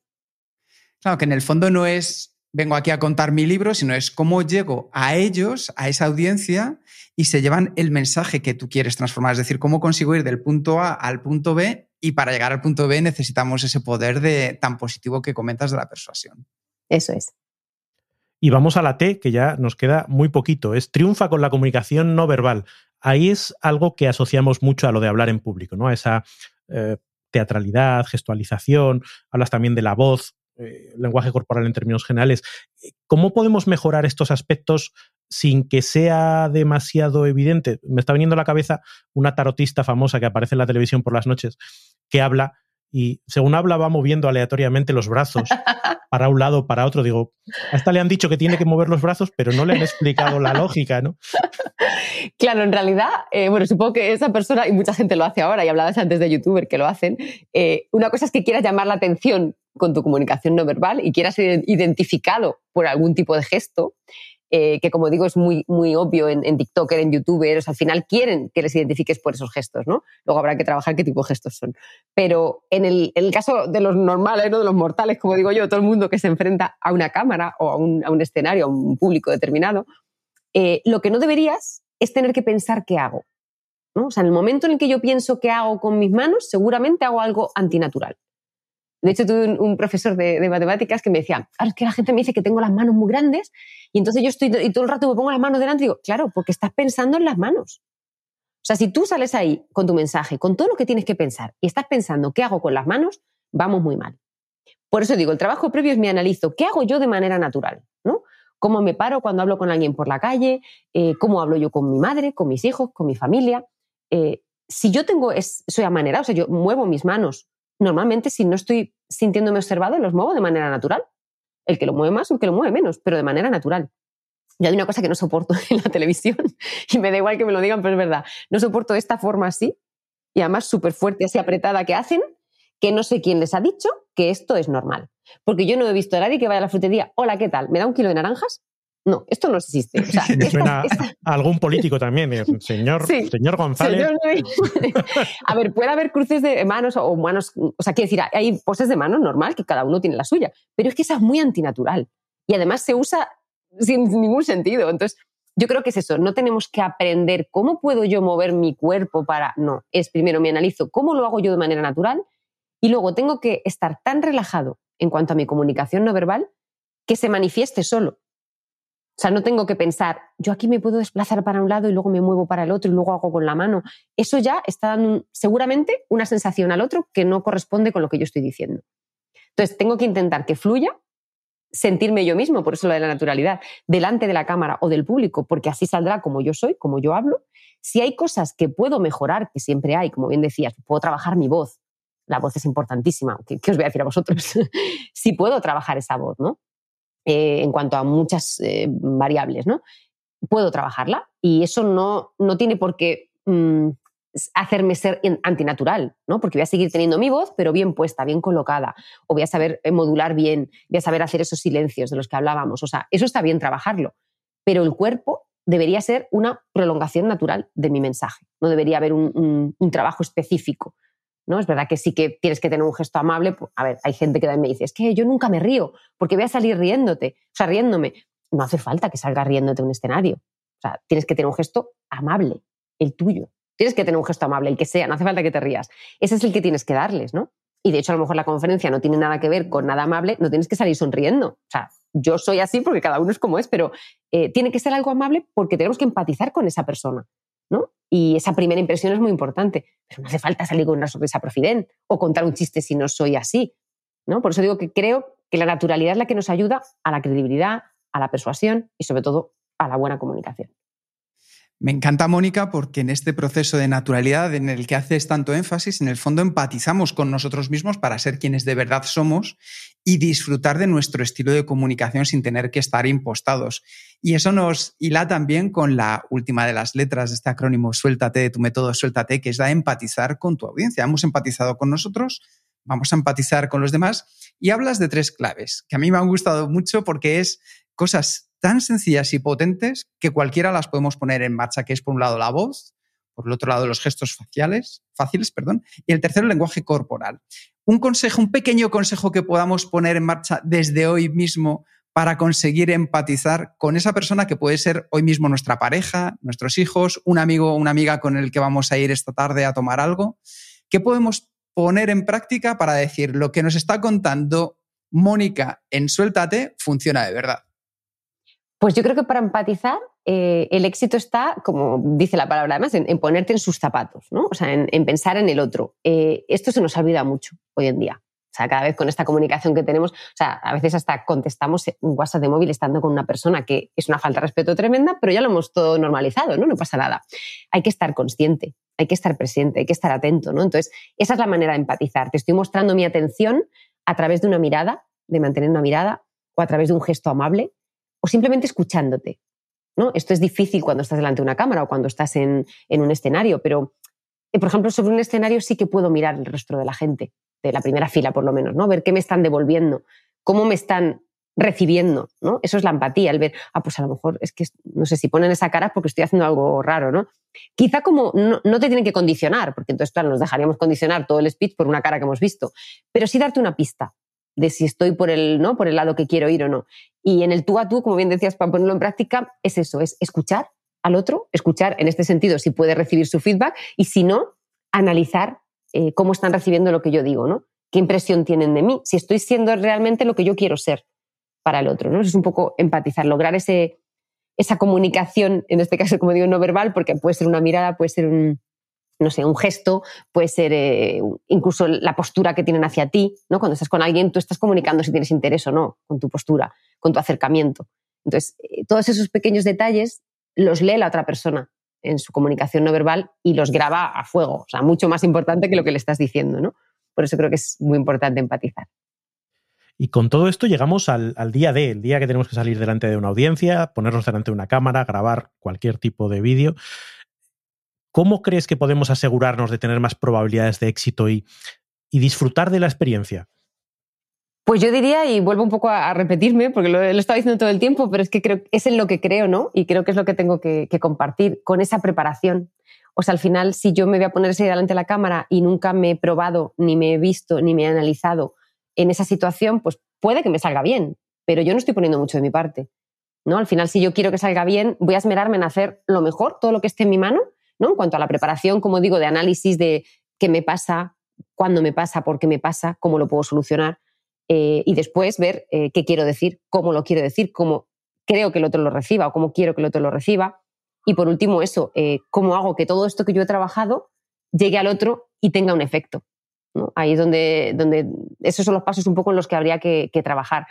[1.01, 4.11] Claro, que en el fondo no es vengo aquí a contar mi libro, sino es
[4.11, 6.79] cómo llego a ellos, a esa audiencia,
[7.15, 9.33] y se llevan el mensaje que tú quieres transformar.
[9.33, 12.59] Es decir, cómo consigo ir del punto A al punto B, y para llegar al
[12.59, 16.45] punto B necesitamos ese poder de, tan positivo que comentas de la persuasión.
[16.89, 17.33] Eso es.
[18.41, 20.73] Y vamos a la T, que ya nos queda muy poquito.
[20.73, 22.65] Es triunfa con la comunicación no verbal.
[22.99, 25.87] ahí es algo que asociamos mucho a lo de hablar en público, ¿no?
[25.87, 26.25] A esa
[26.67, 26.97] eh,
[27.31, 29.01] teatralidad, gestualización,
[29.31, 32.41] hablas también de la voz, eh, lenguaje corporal en términos generales.
[33.07, 34.91] ¿Cómo podemos mejorar estos aspectos
[35.29, 37.79] sin que sea demasiado evidente?
[37.81, 38.81] Me está viniendo a la cabeza
[39.13, 41.57] una tarotista famosa que aparece en la televisión por las noches
[42.09, 42.53] que habla
[42.91, 45.49] y según habla va moviendo aleatoriamente los brazos
[46.11, 47.01] para un lado, para otro.
[47.01, 47.33] Digo,
[47.71, 49.81] a esta le han dicho que tiene que mover los brazos, pero no le han
[49.81, 51.17] explicado la lógica, ¿no?
[52.37, 55.65] Claro, en realidad, eh, bueno, supongo que esa persona, y mucha gente lo hace ahora,
[55.65, 57.17] y hablabas antes de youtuber que lo hacen,
[57.53, 61.11] eh, una cosa es que quieras llamar la atención con tu comunicación no verbal y
[61.11, 63.95] quieras ser identificado por algún tipo de gesto,
[64.55, 68.05] eh, que como digo es muy, muy obvio en, en TikToker, en YouTubers, al final
[68.05, 70.03] quieren que les identifiques por esos gestos, ¿no?
[70.25, 71.73] Luego habrá que trabajar qué tipo de gestos son.
[72.13, 74.59] Pero en el, el caso de los normales, ¿no?
[74.59, 77.55] de los mortales, como digo yo, todo el mundo que se enfrenta a una cámara
[77.57, 79.87] o a un, a un escenario, a un público determinado,
[80.53, 83.25] eh, lo que no deberías es tener que pensar qué hago.
[83.95, 84.05] ¿no?
[84.05, 86.47] O sea, en el momento en el que yo pienso qué hago con mis manos,
[86.47, 88.17] seguramente hago algo antinatural.
[89.03, 91.83] De hecho, tuve un, un profesor de, de, matemáticas que me decía, claro, es que
[91.83, 93.51] la gente me dice que tengo las manos muy grandes
[93.91, 95.99] y entonces yo estoy y todo el rato me pongo las manos delante y digo,
[96.01, 97.81] claro, porque estás pensando en las manos.
[97.83, 101.15] O sea, si tú sales ahí con tu mensaje, con todo lo que tienes que
[101.15, 104.17] pensar y estás pensando qué hago con las manos, vamos muy mal.
[104.89, 107.83] Por eso digo, el trabajo previo es me analizo qué hago yo de manera natural,
[108.05, 108.23] ¿no?
[108.57, 110.61] Cómo me paro cuando hablo con alguien por la calle,
[110.93, 113.65] eh, cómo hablo yo con mi madre, con mis hijos, con mi familia.
[114.11, 117.49] Eh, si yo tengo, es, soy amanera, o sea, yo muevo mis manos
[117.83, 121.03] normalmente si no estoy sintiéndome observado, los muevo de manera natural.
[121.65, 123.89] El que lo mueve más o el que lo mueve menos, pero de manera natural.
[124.59, 126.37] Y hay una cosa que no soporto en la televisión,
[126.91, 128.25] y me da igual que me lo digan, pero es verdad.
[128.49, 129.77] No soporto esta forma así,
[130.33, 132.21] y además súper fuerte, así apretada que hacen,
[132.79, 135.09] que no sé quién les ha dicho que esto es normal.
[135.43, 137.69] Porque yo no he visto a nadie que vaya a la frutería, hola, ¿qué tal?
[137.69, 138.61] ¿Me da un kilo de naranjas?
[139.05, 139.99] No, esto no existe.
[139.99, 141.13] O sea, esta, suena esta...
[141.25, 142.31] a algún político también,
[142.61, 144.07] señor, sí, señor González.
[144.23, 144.95] Señor...
[145.45, 148.87] a ver, puede haber cruces de manos o manos, o sea, quiero decir, hay poses
[148.87, 151.39] de manos normal, que cada uno tiene la suya, pero es que esa es muy
[151.39, 152.07] antinatural
[152.47, 153.29] y además se usa
[153.79, 154.89] sin ningún sentido.
[154.89, 155.17] Entonces,
[155.55, 159.25] yo creo que es eso, no tenemos que aprender cómo puedo yo mover mi cuerpo
[159.25, 162.23] para, no, es primero me analizo cómo lo hago yo de manera natural
[162.81, 166.49] y luego tengo que estar tan relajado en cuanto a mi comunicación no verbal
[167.05, 168.19] que se manifieste solo.
[169.15, 171.91] O sea, no tengo que pensar, yo aquí me puedo desplazar para un lado y
[171.93, 173.83] luego me muevo para el otro y luego hago con la mano.
[174.17, 178.17] Eso ya está dando seguramente una sensación al otro que no corresponde con lo que
[178.17, 178.81] yo estoy diciendo.
[179.49, 180.97] Entonces, tengo que intentar que fluya,
[181.71, 185.05] sentirme yo mismo, por eso lo de la naturalidad, delante de la cámara o del
[185.05, 187.43] público, porque así saldrá como yo soy, como yo hablo.
[187.81, 191.47] Si hay cosas que puedo mejorar, que siempre hay, como bien decías, puedo trabajar mi
[191.47, 191.79] voz.
[192.25, 193.39] La voz es importantísima.
[193.45, 194.53] ¿Qué, qué os voy a decir a vosotros?
[195.13, 196.59] si puedo trabajar esa voz, ¿no?
[197.25, 199.81] Eh, en cuanto a muchas eh, variables, ¿no?
[200.49, 203.89] Puedo trabajarla y eso no, no tiene por qué mmm,
[204.53, 206.39] hacerme ser antinatural, ¿no?
[206.39, 208.95] Porque voy a seguir teniendo mi voz, pero bien puesta, bien colocada,
[209.27, 212.27] o voy a saber eh, modular bien, voy a saber hacer esos silencios de los
[212.27, 212.83] que hablábamos.
[212.83, 214.15] O sea, eso está bien trabajarlo,
[214.63, 219.89] pero el cuerpo debería ser una prolongación natural de mi mensaje, no debería haber un
[219.91, 220.95] trabajo específico.
[221.45, 221.59] ¿No?
[221.59, 223.55] Es verdad que sí que tienes que tener un gesto amable.
[223.75, 226.45] A ver, hay gente que me dice, es que yo nunca me río, porque voy
[226.45, 228.13] a salir riéndote, o sea, riéndome.
[228.51, 230.35] No hace falta que salgas riéndote un escenario.
[230.35, 232.61] O sea, tienes que tener un gesto amable,
[232.99, 233.49] el tuyo.
[233.75, 235.89] Tienes que tener un gesto amable, el que sea, no hace falta que te rías.
[236.19, 237.51] Ese es el que tienes que darles, ¿no?
[237.83, 240.03] Y de hecho, a lo mejor la conferencia no tiene nada que ver con nada
[240.03, 241.47] amable, no tienes que salir sonriendo.
[241.47, 243.91] O sea, yo soy así porque cada uno es como es, pero
[244.31, 247.25] eh, tiene que ser algo amable porque tenemos que empatizar con esa persona.
[247.69, 247.91] ¿No?
[248.09, 251.39] Y esa primera impresión es muy importante, pero no hace falta salir con una sonrisa
[251.39, 253.75] profident o contar un chiste si no soy así,
[254.27, 254.41] ¿no?
[254.41, 257.21] Por eso digo que creo que la naturalidad es la que nos ayuda a la
[257.21, 260.69] credibilidad, a la persuasión y sobre todo a la buena comunicación.
[261.83, 265.99] Me encanta, Mónica, porque en este proceso de naturalidad en el que haces tanto énfasis,
[265.99, 269.57] en el fondo empatizamos con nosotros mismos para ser quienes de verdad somos
[270.05, 273.83] y disfrutar de nuestro estilo de comunicación sin tener que estar impostados.
[274.21, 278.39] Y eso nos hila también con la última de las letras de este acrónimo, suéltate,
[278.39, 281.03] de tu método suéltate, que es la empatizar con tu audiencia.
[281.03, 282.41] Hemos empatizado con nosotros,
[282.85, 284.25] vamos a empatizar con los demás
[284.59, 287.59] y hablas de tres claves que a mí me han gustado mucho porque es
[287.95, 292.13] cosas tan sencillas y potentes que cualquiera las podemos poner en marcha, que es por
[292.13, 292.93] un lado la voz,
[293.33, 297.41] por el otro lado los gestos faciales, fáciles, perdón, y el tercero el lenguaje corporal.
[297.85, 302.91] Un consejo, un pequeño consejo que podamos poner en marcha desde hoy mismo para conseguir
[302.91, 307.73] empatizar con esa persona que puede ser hoy mismo nuestra pareja, nuestros hijos, un amigo
[307.73, 310.39] o una amiga con el que vamos a ir esta tarde a tomar algo.
[310.89, 314.77] ¿Qué podemos poner en práctica para decir lo que nos está contando
[315.11, 317.59] Mónica en Suéltate funciona de verdad?
[318.79, 322.93] Pues yo creo que para empatizar eh, el éxito está, como dice la palabra además,
[322.93, 324.47] en, ponerte en sus zapatos, ¿no?
[324.49, 325.95] O sea, en, pensar en el otro.
[326.03, 328.22] Eh, esto se nos olvida mucho hoy en día.
[328.53, 331.85] O sea, cada vez con esta comunicación que tenemos, o sea, a veces hasta contestamos
[332.01, 335.17] un WhatsApp de móvil estando con una persona que es una falta de respeto tremenda,
[335.19, 336.67] pero ya lo hemos todo normalizado, ¿no?
[336.67, 337.23] No pasa nada.
[337.71, 340.61] Hay que estar consciente, hay que estar presente, hay que estar atento, ¿no?
[340.61, 342.29] Entonces, esa es la manera de empatizar.
[342.29, 343.63] Te estoy mostrando mi atención
[344.05, 346.23] a través de una mirada, de mantener una mirada,
[346.55, 347.73] o a través de un gesto amable,
[348.21, 349.39] o simplemente escuchándote.
[349.97, 350.11] ¿no?
[350.13, 353.09] Esto es difícil cuando estás delante de una cámara o cuando estás en, en un
[353.09, 353.95] escenario, pero,
[354.51, 357.33] por ejemplo, sobre un escenario sí que puedo mirar el rostro de la gente
[357.63, 358.87] de la primera fila por lo menos, ¿no?
[358.87, 360.03] Ver qué me están devolviendo,
[360.43, 361.21] cómo me están
[361.55, 362.59] recibiendo, ¿no?
[362.63, 365.17] Eso es la empatía, el ver, ah, pues a lo mejor es que, no sé,
[365.17, 367.27] si ponen esa cara porque estoy haciendo algo raro, ¿no?
[367.75, 371.49] Quizá como no, te tienen que condicionar, porque entonces, claro, nos dejaríamos condicionar todo el
[371.49, 372.71] speech por una cara que hemos visto,
[373.11, 374.15] pero sí darte una pista
[374.55, 375.77] de si estoy por el, ¿no?
[375.77, 376.85] por el lado que quiero ir o no.
[377.21, 380.01] Y en el tú a tú, como bien decías, para ponerlo en práctica, es eso,
[380.01, 380.69] es escuchar
[381.03, 384.55] al otro, escuchar en este sentido si puede recibir su feedback y si no,
[384.91, 385.59] analizar
[385.93, 387.65] eh, cómo están recibiendo lo que yo digo, ¿no?
[387.91, 388.99] ¿Qué impresión tienen de mí?
[389.03, 391.05] Si estoy siendo realmente lo que yo quiero ser
[391.63, 392.21] para el otro, ¿no?
[392.21, 393.99] es un poco empatizar, lograr ese,
[394.57, 398.09] esa comunicación, en este caso, como digo, no verbal, porque puede ser una mirada, puede
[398.09, 398.59] ser un,
[399.19, 403.59] no sé, un gesto, puede ser eh, incluso la postura que tienen hacia ti, ¿no?
[403.59, 406.73] Cuando estás con alguien, tú estás comunicando si tienes interés o no con tu postura,
[406.99, 407.87] con tu acercamiento.
[408.25, 410.21] Entonces, eh, todos esos pequeños detalles
[410.55, 411.71] los lee la otra persona
[412.03, 414.57] en su comunicación no verbal y los graba a fuego.
[414.57, 416.75] O sea, mucho más importante que lo que le estás diciendo, ¿no?
[417.15, 418.87] Por eso creo que es muy importante empatizar.
[419.97, 423.07] Y con todo esto llegamos al, día D, el día que tenemos que salir delante
[423.07, 426.75] de una audiencia, ponernos delante de una cámara, grabar cualquier tipo de vídeo.
[428.11, 431.45] ¿Cómo crees que podemos asegurarnos de tener más probabilidades de éxito y,
[432.11, 433.47] y disfrutar de la experiencia?
[434.65, 437.79] Pues yo diría, y vuelvo un poco a, repetirme, porque lo, estado diciendo todo el
[437.79, 439.71] tiempo, pero es que creo es en lo que creo, ¿no?
[439.73, 442.71] Y creo que es lo que tengo que, compartir con esa preparación.
[443.13, 445.47] O sea, al final, si yo me voy a poner así delante de la cámara
[445.49, 448.55] y nunca me he probado, ni me he visto, ni me he analizado
[448.95, 452.37] en esa situación, pues puede que me salga bien, pero yo no estoy poniendo mucho
[452.37, 452.87] de mi parte.
[453.43, 453.57] ¿no?
[453.57, 456.59] Al final, si yo quiero que salga bien, voy a esmerarme en hacer lo mejor,
[456.61, 457.41] todo lo que esté en mi mano,
[457.79, 457.89] ¿no?
[457.89, 460.05] En cuanto a la preparación, como digo, de análisis de
[460.39, 461.17] qué me pasa,
[461.53, 463.99] cuándo me pasa, por qué me pasa, cómo lo puedo solucionar
[464.49, 467.87] eh, y después ver eh, qué quiero decir, cómo lo quiero decir, cómo
[468.25, 470.61] creo que el otro lo reciba o cómo quiero que el otro lo reciba.
[471.05, 474.09] Y por último, eso, eh, cómo hago que todo esto que yo he trabajado
[474.51, 476.23] llegue al otro y tenga un efecto.
[476.95, 478.07] Ahí es donde, donde
[478.41, 480.65] esos son los pasos un poco en los que habría que, que trabajar.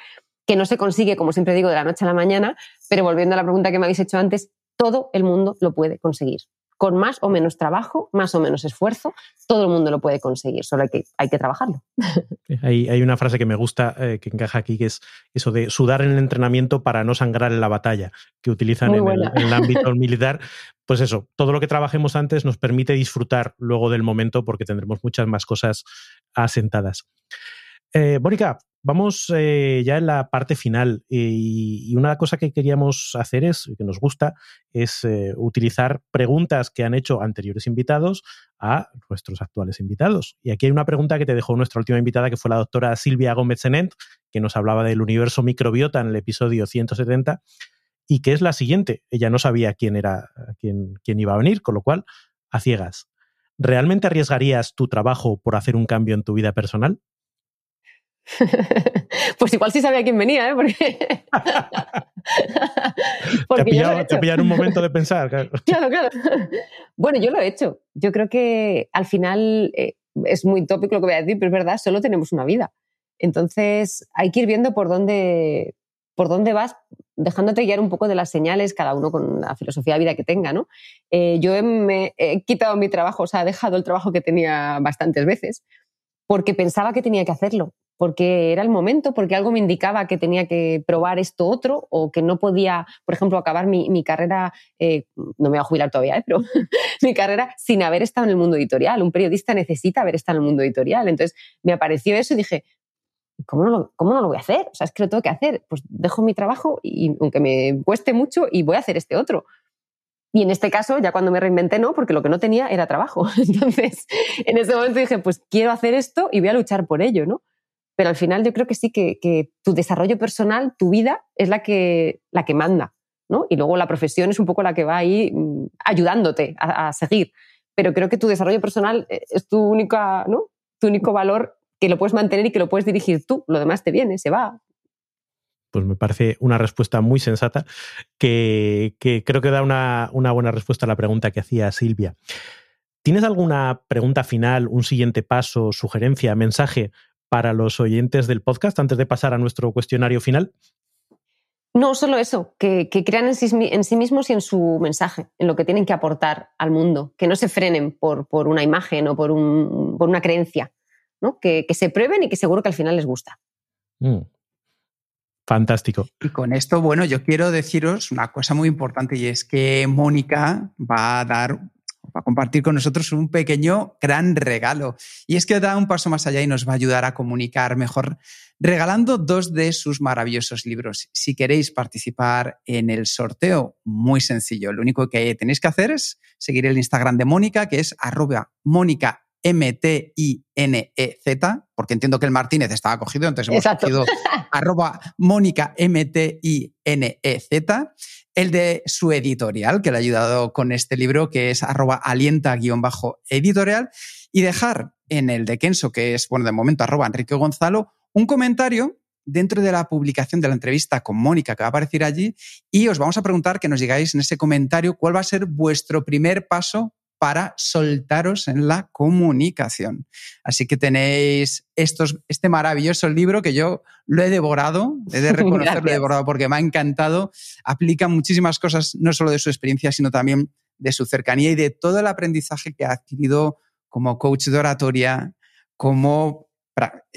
[0.46, 2.56] Que no se consigue, como siempre digo, de la noche a la mañana,
[2.88, 5.98] pero volviendo a la pregunta que me habéis hecho antes, todo el mundo lo puede
[5.98, 6.40] conseguir
[6.76, 9.14] con más o menos trabajo, más o menos esfuerzo,
[9.46, 11.82] todo el mundo lo puede conseguir, solo hay que, hay que trabajarlo.
[12.62, 15.00] Hay, hay una frase que me gusta, eh, que encaja aquí, que es
[15.32, 18.12] eso de sudar en el entrenamiento para no sangrar en la batalla,
[18.42, 20.38] que utilizan en el, ámbito militar.
[20.84, 25.02] Pues eso, todo lo que trabajemos antes nos permite disfrutar luego del momento porque tendremos
[25.02, 25.84] muchas más cosas
[26.34, 27.08] asentadas.
[27.94, 33.44] Eh, Mónica, Vamos eh, ya en la parte final y, una cosa que queríamos hacer
[33.44, 34.34] es, que nos gusta,
[34.72, 38.24] es eh, utilizar preguntas que han hecho anteriores invitados
[38.58, 40.36] a nuestros actuales invitados.
[40.42, 42.96] Y aquí hay una pregunta que te dejó nuestra última invitada, que fue la doctora
[42.96, 43.92] Silvia Gómez Senent,
[44.32, 47.40] que nos hablaba del universo microbiota en el episodio 170,
[48.08, 49.04] y que es la siguiente.
[49.10, 52.04] Ella no sabía quién era, quién, quién iba a venir, con lo cual,
[52.50, 53.08] a ciegas.
[53.58, 57.00] ¿Realmente arriesgarías tu trabajo por hacer un cambio en tu vida personal?
[59.38, 60.54] pues igual sí sabía quién venía, ¿eh?
[60.54, 60.74] Porque,
[63.48, 65.30] Porque te, pillado, un momento de pensar.
[65.64, 65.88] Claro.
[65.88, 66.08] claro,
[66.96, 67.80] Bueno, yo lo he hecho.
[67.94, 69.94] Yo creo que al final eh,
[70.24, 72.72] es muy tópico lo que voy a decir, pero es verdad, solo tenemos una vida.
[73.18, 75.74] Entonces hay que ir viendo por dónde,
[76.14, 76.76] por dónde vas,
[77.16, 80.24] dejándote guiar un poco de las señales, cada uno con la filosofía de vida que
[80.24, 80.68] tenga, ¿no?
[81.10, 84.78] Eh, yo me he quitado mi trabajo, o sea, he dejado el trabajo que tenía
[84.80, 85.62] bastantes veces,
[86.32, 90.16] porque pensaba que tenía que hacerlo porque era el momento, porque algo me indicaba que
[90.16, 95.04] tenía que probar esto otro o que no podía, por ejemplo, acabar mi, carrera, eh,
[95.14, 96.22] no me voy a jubilar todavía, ¿eh?
[96.26, 96.38] pero
[97.02, 99.02] mi carrera sin haber estado en el mundo editorial.
[99.02, 101.06] Un periodista necesita haber estado en el mundo editorial.
[101.06, 102.64] Entonces me apareció eso y dije,
[103.46, 104.66] ¿cómo no lo, cómo no lo voy a hacer?
[104.72, 105.64] O sea, es que lo tengo que hacer.
[105.68, 109.44] Pues dejo mi trabajo y aunque me cueste mucho y voy a hacer este otro.
[110.32, 112.86] Y en este caso, ya cuando me reinventé, no, porque lo que no tenía era
[112.86, 113.28] trabajo.
[113.36, 114.06] Entonces,
[114.46, 117.42] en ese momento dije, pues quiero hacer esto y voy a luchar por ello, ¿no?
[117.96, 121.62] pero al final yo creo que sí, que, tu desarrollo personal, tu vida, es la
[121.62, 122.94] que, la que manda,
[123.28, 123.46] ¿no?
[123.48, 127.32] Y luego la profesión es un poco la que va ahí mm, ayudándote a, seguir.
[127.74, 130.48] Pero creo que tu desarrollo personal eh, es tu, única, ¿no?
[130.80, 133.44] tu único valor que lo puedes mantener y que lo puedes dirigir tú.
[133.46, 134.60] Lo demás te viene, se va.
[135.72, 137.64] Pues me parece una respuesta muy sensata
[138.18, 138.94] que,
[139.26, 142.14] creo que da una, una, buena respuesta a la pregunta que hacía Silvia.
[143.02, 146.92] ¿Tienes alguna pregunta final, un siguiente paso, sugerencia, mensaje
[147.28, 150.52] para los oyentes del podcast antes de pasar a nuestro cuestionario final?
[151.74, 155.64] No, solo eso, que, crean en sí, mismos y en su mensaje, en lo que
[155.64, 160.20] tienen que aportar al mundo, que no se frenen por, una imagen o por, una
[160.20, 160.70] creencia,
[161.22, 161.38] ¿no?
[161.40, 163.40] que, se prueben y que seguro que al final les gusta.
[164.00, 164.18] Mm.
[165.46, 166.08] Fantástico.
[166.20, 170.72] Y con esto, bueno, yo quiero deciros una cosa muy importante y es que Mónica
[170.78, 171.60] va a dar
[172.14, 174.96] va a compartir con nosotros un pequeño gran regalo.
[175.26, 177.76] Y es que da un paso más allá y nos va a ayudar a comunicar
[177.76, 178.18] mejor
[178.60, 181.08] regalando dos de sus maravillosos libros.
[181.12, 184.72] Si queréis participar en el sorteo, muy sencillo.
[184.72, 187.96] Lo único que tenéis que hacer es seguir el Instagram de Mónica, que es
[188.62, 191.34] Mónica M-T-I-N-E-Z,
[191.74, 194.04] porque entiendo que el Martínez estaba cogido, entonces hemos cogido
[194.52, 196.72] arroba Mónica M-T-I-N-E-Z
[198.34, 203.90] el de su editorial, que le ha ayudado con este libro, que es arroba alienta-editorial,
[204.32, 208.26] y dejar en el de Kenso, que es, bueno, de momento arroba Enrique Gonzalo, un
[208.26, 212.34] comentario dentro de la publicación de la entrevista con Mónica que va a aparecer allí
[212.72, 215.46] y os vamos a preguntar que nos digáis en ese comentario cuál va a ser
[215.46, 216.92] vuestro primer paso
[217.22, 220.08] para soltaros en la comunicación.
[220.42, 225.88] Así que tenéis estos, este maravilloso libro que yo lo he devorado, he de reconocerlo,
[225.88, 227.30] he devorado porque me ha encantado.
[227.64, 231.70] Aplica muchísimas cosas, no solo de su experiencia, sino también de su cercanía y de
[231.70, 233.58] todo el aprendizaje que ha adquirido
[233.88, 235.32] como coach de oratoria,
[235.76, 236.48] como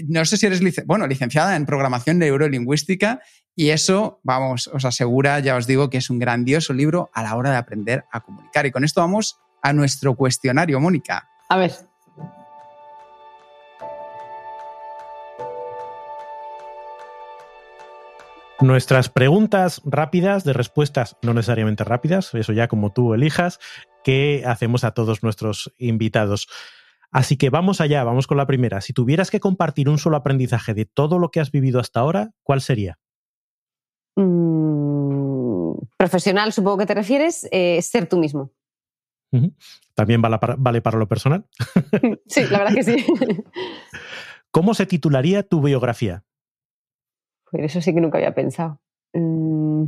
[0.06, 3.22] no sé si eres bueno, licenciada en programación neurolingüística
[3.56, 7.36] y eso, vamos, os asegura, ya os digo que es un grandioso libro a la
[7.36, 8.68] hora de aprender a comunicar.
[8.68, 11.28] Y con esto vamos a nuestro cuestionario, Mónica.
[11.50, 11.72] A ver.
[18.62, 23.60] Nuestras preguntas rápidas, de respuestas no necesariamente rápidas, eso ya como tú elijas,
[24.04, 26.48] que hacemos a todos nuestros invitados.
[27.12, 28.82] Así que vamos allá, vamos con la primera.
[28.82, 32.32] Si tuvieras que compartir un solo aprendizaje de todo lo que has vivido hasta ahora,
[32.44, 33.00] ¿cuál sería?
[34.16, 38.52] Mm, profesional, supongo que te refieres, eh, ser tú mismo.
[39.94, 41.46] También vale para, lo personal.
[42.28, 43.06] sí, la verdad que sí.
[44.52, 46.24] ¿Cómo se titularía tu biografía?
[47.50, 48.82] Pues eso sí que nunca había pensado.
[49.14, 49.86] Mm.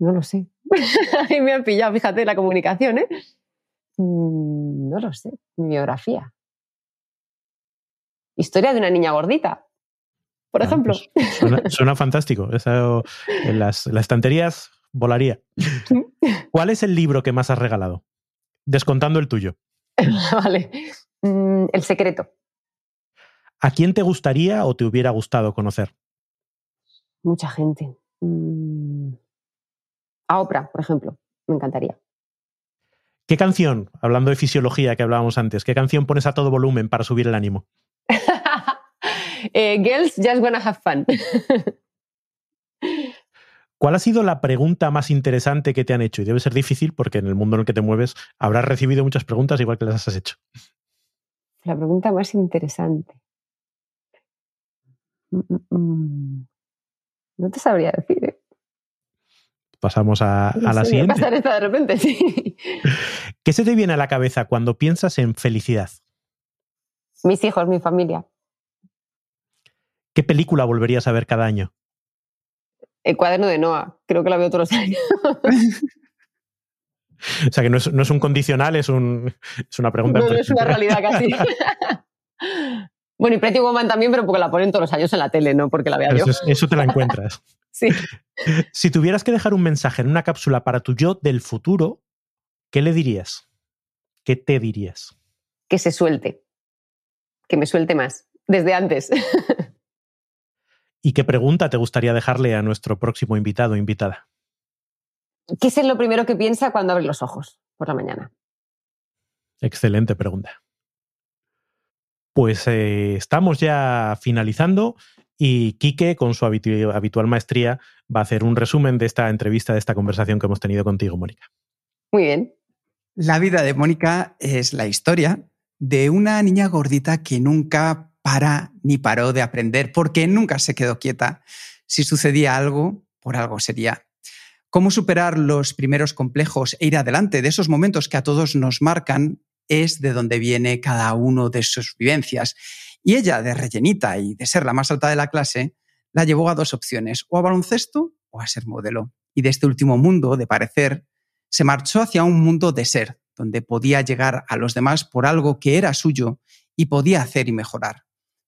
[0.00, 0.46] No lo sé.
[1.30, 3.08] Ahí me han pillado, fíjate, la comunicación, ¿eh?
[3.96, 5.30] Mm, no lo sé.
[5.56, 6.32] Mi biografía.
[8.36, 9.68] Historia de una niña gordita,
[10.50, 10.94] por ah, ejemplo.
[11.14, 12.48] Pues suena, fantástico.
[12.50, 15.42] en las estanterías volaría.
[16.50, 18.04] ¿Cuál es el libro que más has regalado?
[18.64, 19.56] Descontando el tuyo.
[20.32, 20.70] vale.
[21.20, 22.30] Mm, el secreto.
[23.60, 25.94] ¿A quién te gustaría o te hubiera gustado conocer?
[27.22, 27.96] Mucha gente.
[28.20, 29.14] Mm,
[30.28, 31.18] a Oprah, por ejemplo.
[31.46, 31.98] Me encantaría.
[33.26, 37.04] ¿Qué canción, hablando de fisiología que hablábamos antes, qué canción pones a todo volumen para
[37.04, 37.66] subir el ánimo?
[39.52, 41.04] Eh, girls Just Wanna Have Fun.
[43.78, 46.22] ¿Cuál ha sido la pregunta más interesante que te han hecho?
[46.22, 49.04] Y debe ser difícil porque en el mundo en el que te mueves habrás recibido
[49.04, 50.36] muchas preguntas igual que las has hecho.
[51.64, 53.14] La pregunta más interesante.
[55.30, 56.46] Mm, mm, mm.
[57.38, 58.24] No te sabría decir.
[58.24, 58.40] ¿eh?
[59.80, 61.12] Pasamos a, la siguiente.
[61.14, 62.56] Pasar esta de repente, sí.
[63.42, 65.90] ¿Qué se te viene a la cabeza cuando piensas en felicidad?
[67.22, 68.26] Mis hijos, mi familia.
[70.14, 71.74] ¿Qué película volverías a ver cada año?
[73.04, 74.98] El cuaderno de Noah, creo que la veo todos los años.
[77.46, 79.34] o sea que no es, un condicional, es, un,
[79.70, 80.20] es una pregunta.
[80.20, 81.28] No, es una realidad casi.
[83.18, 85.54] bueno, y Pretty Woman también, pero porque la ponen todos los años en la tele,
[85.54, 86.24] no porque la vea yo.
[86.46, 87.42] Eso te la encuentras.
[87.70, 87.88] sí.
[88.72, 92.02] Si tuvieras que dejar un mensaje en una cápsula para tu yo del futuro,
[92.70, 93.50] ¿qué le dirías?
[94.24, 95.18] ¿Qué te dirías?
[95.68, 96.42] Que se suelte.
[97.48, 98.28] Que me suelte más.
[98.46, 99.10] Desde antes.
[101.06, 104.26] ¿Y qué pregunta te gustaría dejarle a nuestro próximo invitado o invitada?
[105.60, 108.32] ¿Qué es lo primero que piensa cuando abre los ojos por la mañana?
[109.60, 110.62] Excelente pregunta.
[112.32, 114.96] Pues eh, estamos ya finalizando
[115.36, 117.80] y Quique, con su habitual maestría,
[118.14, 121.18] va a hacer un resumen de esta entrevista, de esta conversación que hemos tenido contigo,
[121.18, 121.48] Mónica.
[122.12, 122.54] Muy bien.
[123.14, 125.46] La vida de Mónica es la historia
[125.78, 130.98] de una niña gordita que nunca para ni paró de aprender porque nunca se quedó
[130.98, 131.42] quieta.
[131.86, 134.06] Si sucedía algo, por algo sería.
[134.70, 138.80] Cómo superar los primeros complejos e ir adelante de esos momentos que a todos nos
[138.80, 142.54] marcan es de donde viene cada uno de sus vivencias.
[143.02, 145.76] Y ella, de rellenita y de ser la más alta de la clase,
[146.14, 149.12] la llevó a dos opciones, o a baloncesto o a ser modelo.
[149.34, 151.04] Y de este último mundo, de parecer,
[151.50, 155.60] se marchó hacia un mundo de ser, donde podía llegar a los demás por algo
[155.60, 156.40] que era suyo
[156.74, 158.03] y podía hacer y mejorar.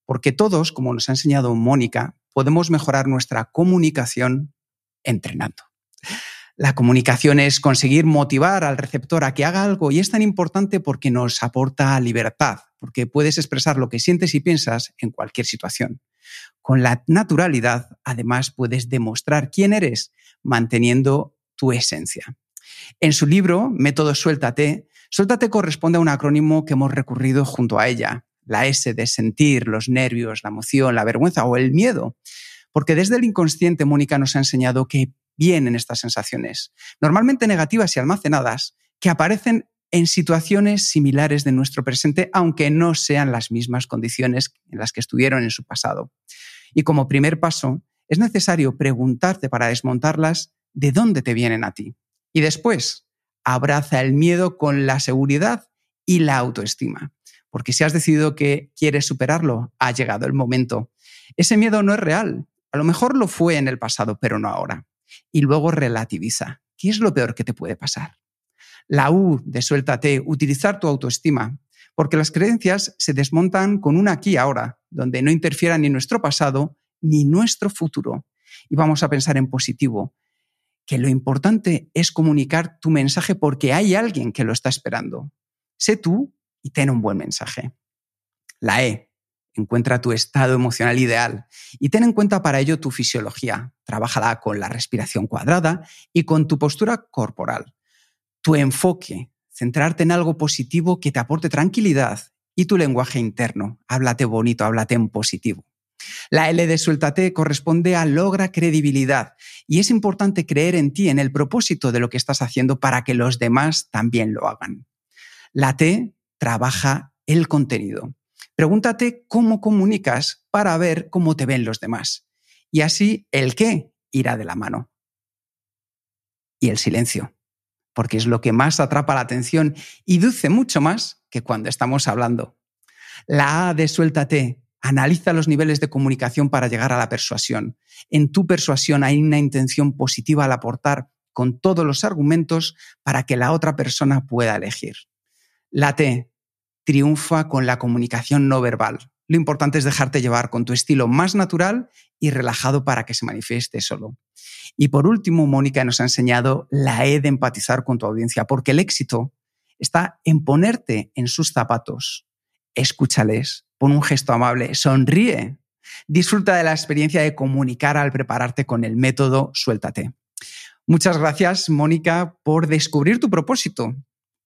[0.07, 4.55] Porque todos, como nos ha enseñado Mónica, podemos mejorar nuestra comunicación
[5.05, 5.65] entrenando.
[6.57, 10.81] La comunicación es conseguir motivar al receptor a que haga algo y es tan importante
[10.81, 16.01] porque nos aporta libertad, porque puedes expresar lo que sientes y piensas en cualquier situación.
[16.63, 20.13] Con la naturalidad, además, puedes demostrar quién eres
[20.43, 22.39] manteniendo tu esencia.
[23.01, 27.89] En su libro, Método Suéltate, Suéltate corresponde a un acrónimo que hemos recurrido junto a
[27.89, 32.17] ella, la S de sentir, los nervios, la emoción, la vergüenza o el miedo.
[32.73, 38.01] Porque desde el inconsciente Mónica nos ha enseñado que vienen estas sensaciones, normalmente negativas y
[38.01, 44.53] almacenadas, que aparecen en situaciones similares de nuestro presente, aunque no sean las mismas condiciones
[44.71, 46.13] en las que estuvieron en su pasado.
[46.75, 51.97] Y como primer paso, es necesario preguntarte para desmontarlas de dónde te vienen a ti.
[52.33, 53.07] Y después,
[53.45, 55.69] abraza el miedo con la seguridad
[56.05, 57.13] y la autoestima.
[57.57, 60.91] Porque si has decidido que quieres superarlo, ha llegado el momento.
[61.39, 62.47] Ese miedo no es real.
[62.71, 64.85] A lo mejor lo fue en el pasado, pero no ahora
[65.33, 66.63] y luego relativiza.
[66.77, 68.17] ¿Qué es lo peor que te puede pasar?
[68.89, 71.59] La U de suéltate, utilizar tu autoestima,
[71.95, 76.77] porque las creencias se desmontan con un aquí ahora, donde no interfiera ni nuestro pasado
[77.01, 78.27] ni nuestro futuro.
[78.69, 80.15] Y vamos a pensar en positivo,
[80.87, 85.33] que lo importante es comunicar tu mensaje porque hay alguien que lo está esperando.
[85.79, 86.36] Sé tú
[86.67, 87.71] y ten un buen mensaje.
[88.59, 89.07] La E,
[89.55, 91.47] Encuentra tu estado emocional ideal
[91.79, 93.73] y ten en cuenta para ello tu fisiología.
[93.85, 97.75] Trabájala con la respiración cuadrada y con tu postura corporal.
[98.43, 102.21] Tu enfoque, centrarte en algo positivo que te aporte tranquilidad
[102.55, 103.79] y tu lenguaje interno.
[103.89, 105.65] Háblate bonito, háblate en positivo.
[106.29, 109.33] La L de suéltate corresponde a logra credibilidad
[109.67, 113.05] y es importante creer en ti, en el propósito de lo que estás haciendo para
[113.05, 114.87] que los demás también lo hagan.
[115.55, 118.15] La T trabaja el contenido.
[118.55, 122.27] Pregúntate cómo comunicas para ver cómo te ven los demás.
[122.71, 124.91] Y así el qué irá de la mano.
[126.59, 127.37] Y el silencio,
[127.93, 132.09] porque es lo que más atrapa la atención y duce mucho más que cuando estamos
[132.09, 132.59] hablando.
[133.27, 137.77] La A de suéltate Analiza los niveles de comunicación para llegar a la persuasión.
[138.09, 143.37] En tu persuasión hay una intención positiva al aportar con todos los argumentos para que
[143.37, 144.95] la otra persona pueda elegir.
[145.79, 146.33] La T,
[146.85, 149.11] triunfa con la comunicación no verbal.
[149.29, 153.27] Lo importante es dejarte llevar con tu estilo más natural y relajado para que se
[153.27, 154.17] manifieste solo.
[154.79, 158.71] Y por último, Mónica nos ha enseñado la E de empatizar con tu audiencia, porque
[158.71, 159.35] el éxito
[159.79, 162.27] está en ponerte en sus zapatos.
[162.75, 165.59] Escúchales, pon un gesto amable, sonríe.
[166.09, 170.15] Disfruta de la experiencia de comunicar al prepararte con el método Suéltate.
[170.87, 173.95] Muchas gracias, Mónica, por descubrir tu propósito,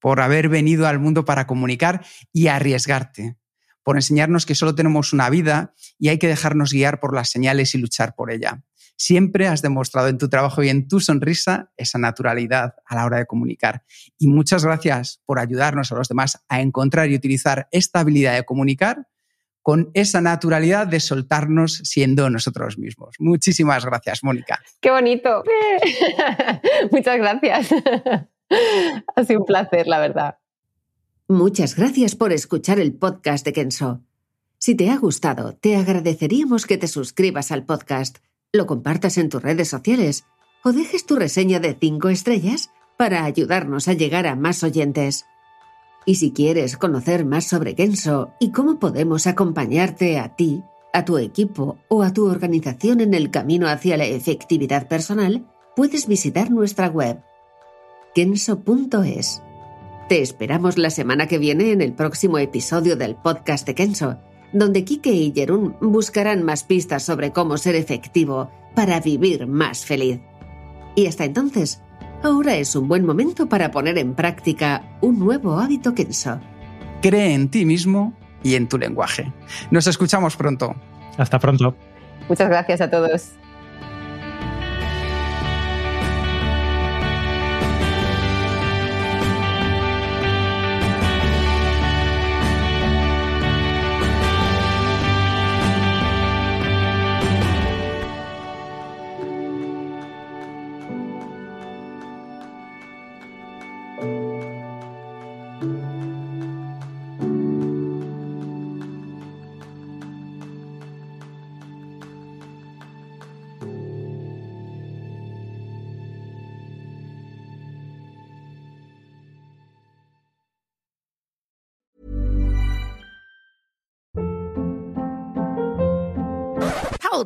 [0.01, 3.37] por haber venido al mundo para comunicar y arriesgarte,
[3.83, 7.75] por enseñarnos que solo tenemos una vida y hay que dejarnos guiar por las señales
[7.75, 8.63] y luchar por ella.
[8.97, 13.17] Siempre has demostrado en tu trabajo y en tu sonrisa esa naturalidad a la hora
[13.17, 13.83] de comunicar.
[14.19, 18.45] Y muchas gracias por ayudarnos a los demás a encontrar y utilizar esta habilidad de
[18.45, 19.07] comunicar
[19.63, 23.17] con esa naturalidad de soltarnos siendo nosotros mismos.
[23.19, 24.61] Muchísimas gracias, Mónica.
[24.81, 25.45] Qué bonito.
[26.91, 27.69] Muchas gracias.
[29.17, 30.37] ha sido un placer, la verdad.
[31.29, 34.01] Muchas gracias por escuchar el podcast de Kenso.
[34.59, 38.19] Si te ha gustado, te agradeceríamos que te suscribas al podcast,
[38.53, 40.25] lo compartas en tus redes sociales
[40.65, 45.25] o dejes tu reseña de 5 estrellas para ayudarnos a llegar a más oyentes.
[46.05, 50.63] Y si quieres conocer más sobre Kenso y cómo podemos acompañarte a ti,
[50.93, 55.47] a tu equipo o a tu organización en el camino hacia la efectividad personal,
[55.77, 57.23] puedes visitar nuestra web
[58.15, 59.43] kenso.es.
[60.09, 64.19] Te esperamos la semana que viene en el próximo episodio del podcast de Kenso,
[64.53, 70.21] donde Kike y Jerún buscarán más pistas sobre cómo ser efectivo para vivir más feliz.
[70.97, 71.81] Y hasta entonces,
[72.25, 76.41] ahora es un buen momento para poner en práctica un nuevo hábito Kenso.
[77.03, 78.13] Cree en ti mismo
[78.43, 79.33] y en tu lenguaje.
[79.71, 80.75] Nos escuchamos pronto.
[81.17, 81.77] Hasta pronto.
[82.29, 83.31] Muchas gracias a todos.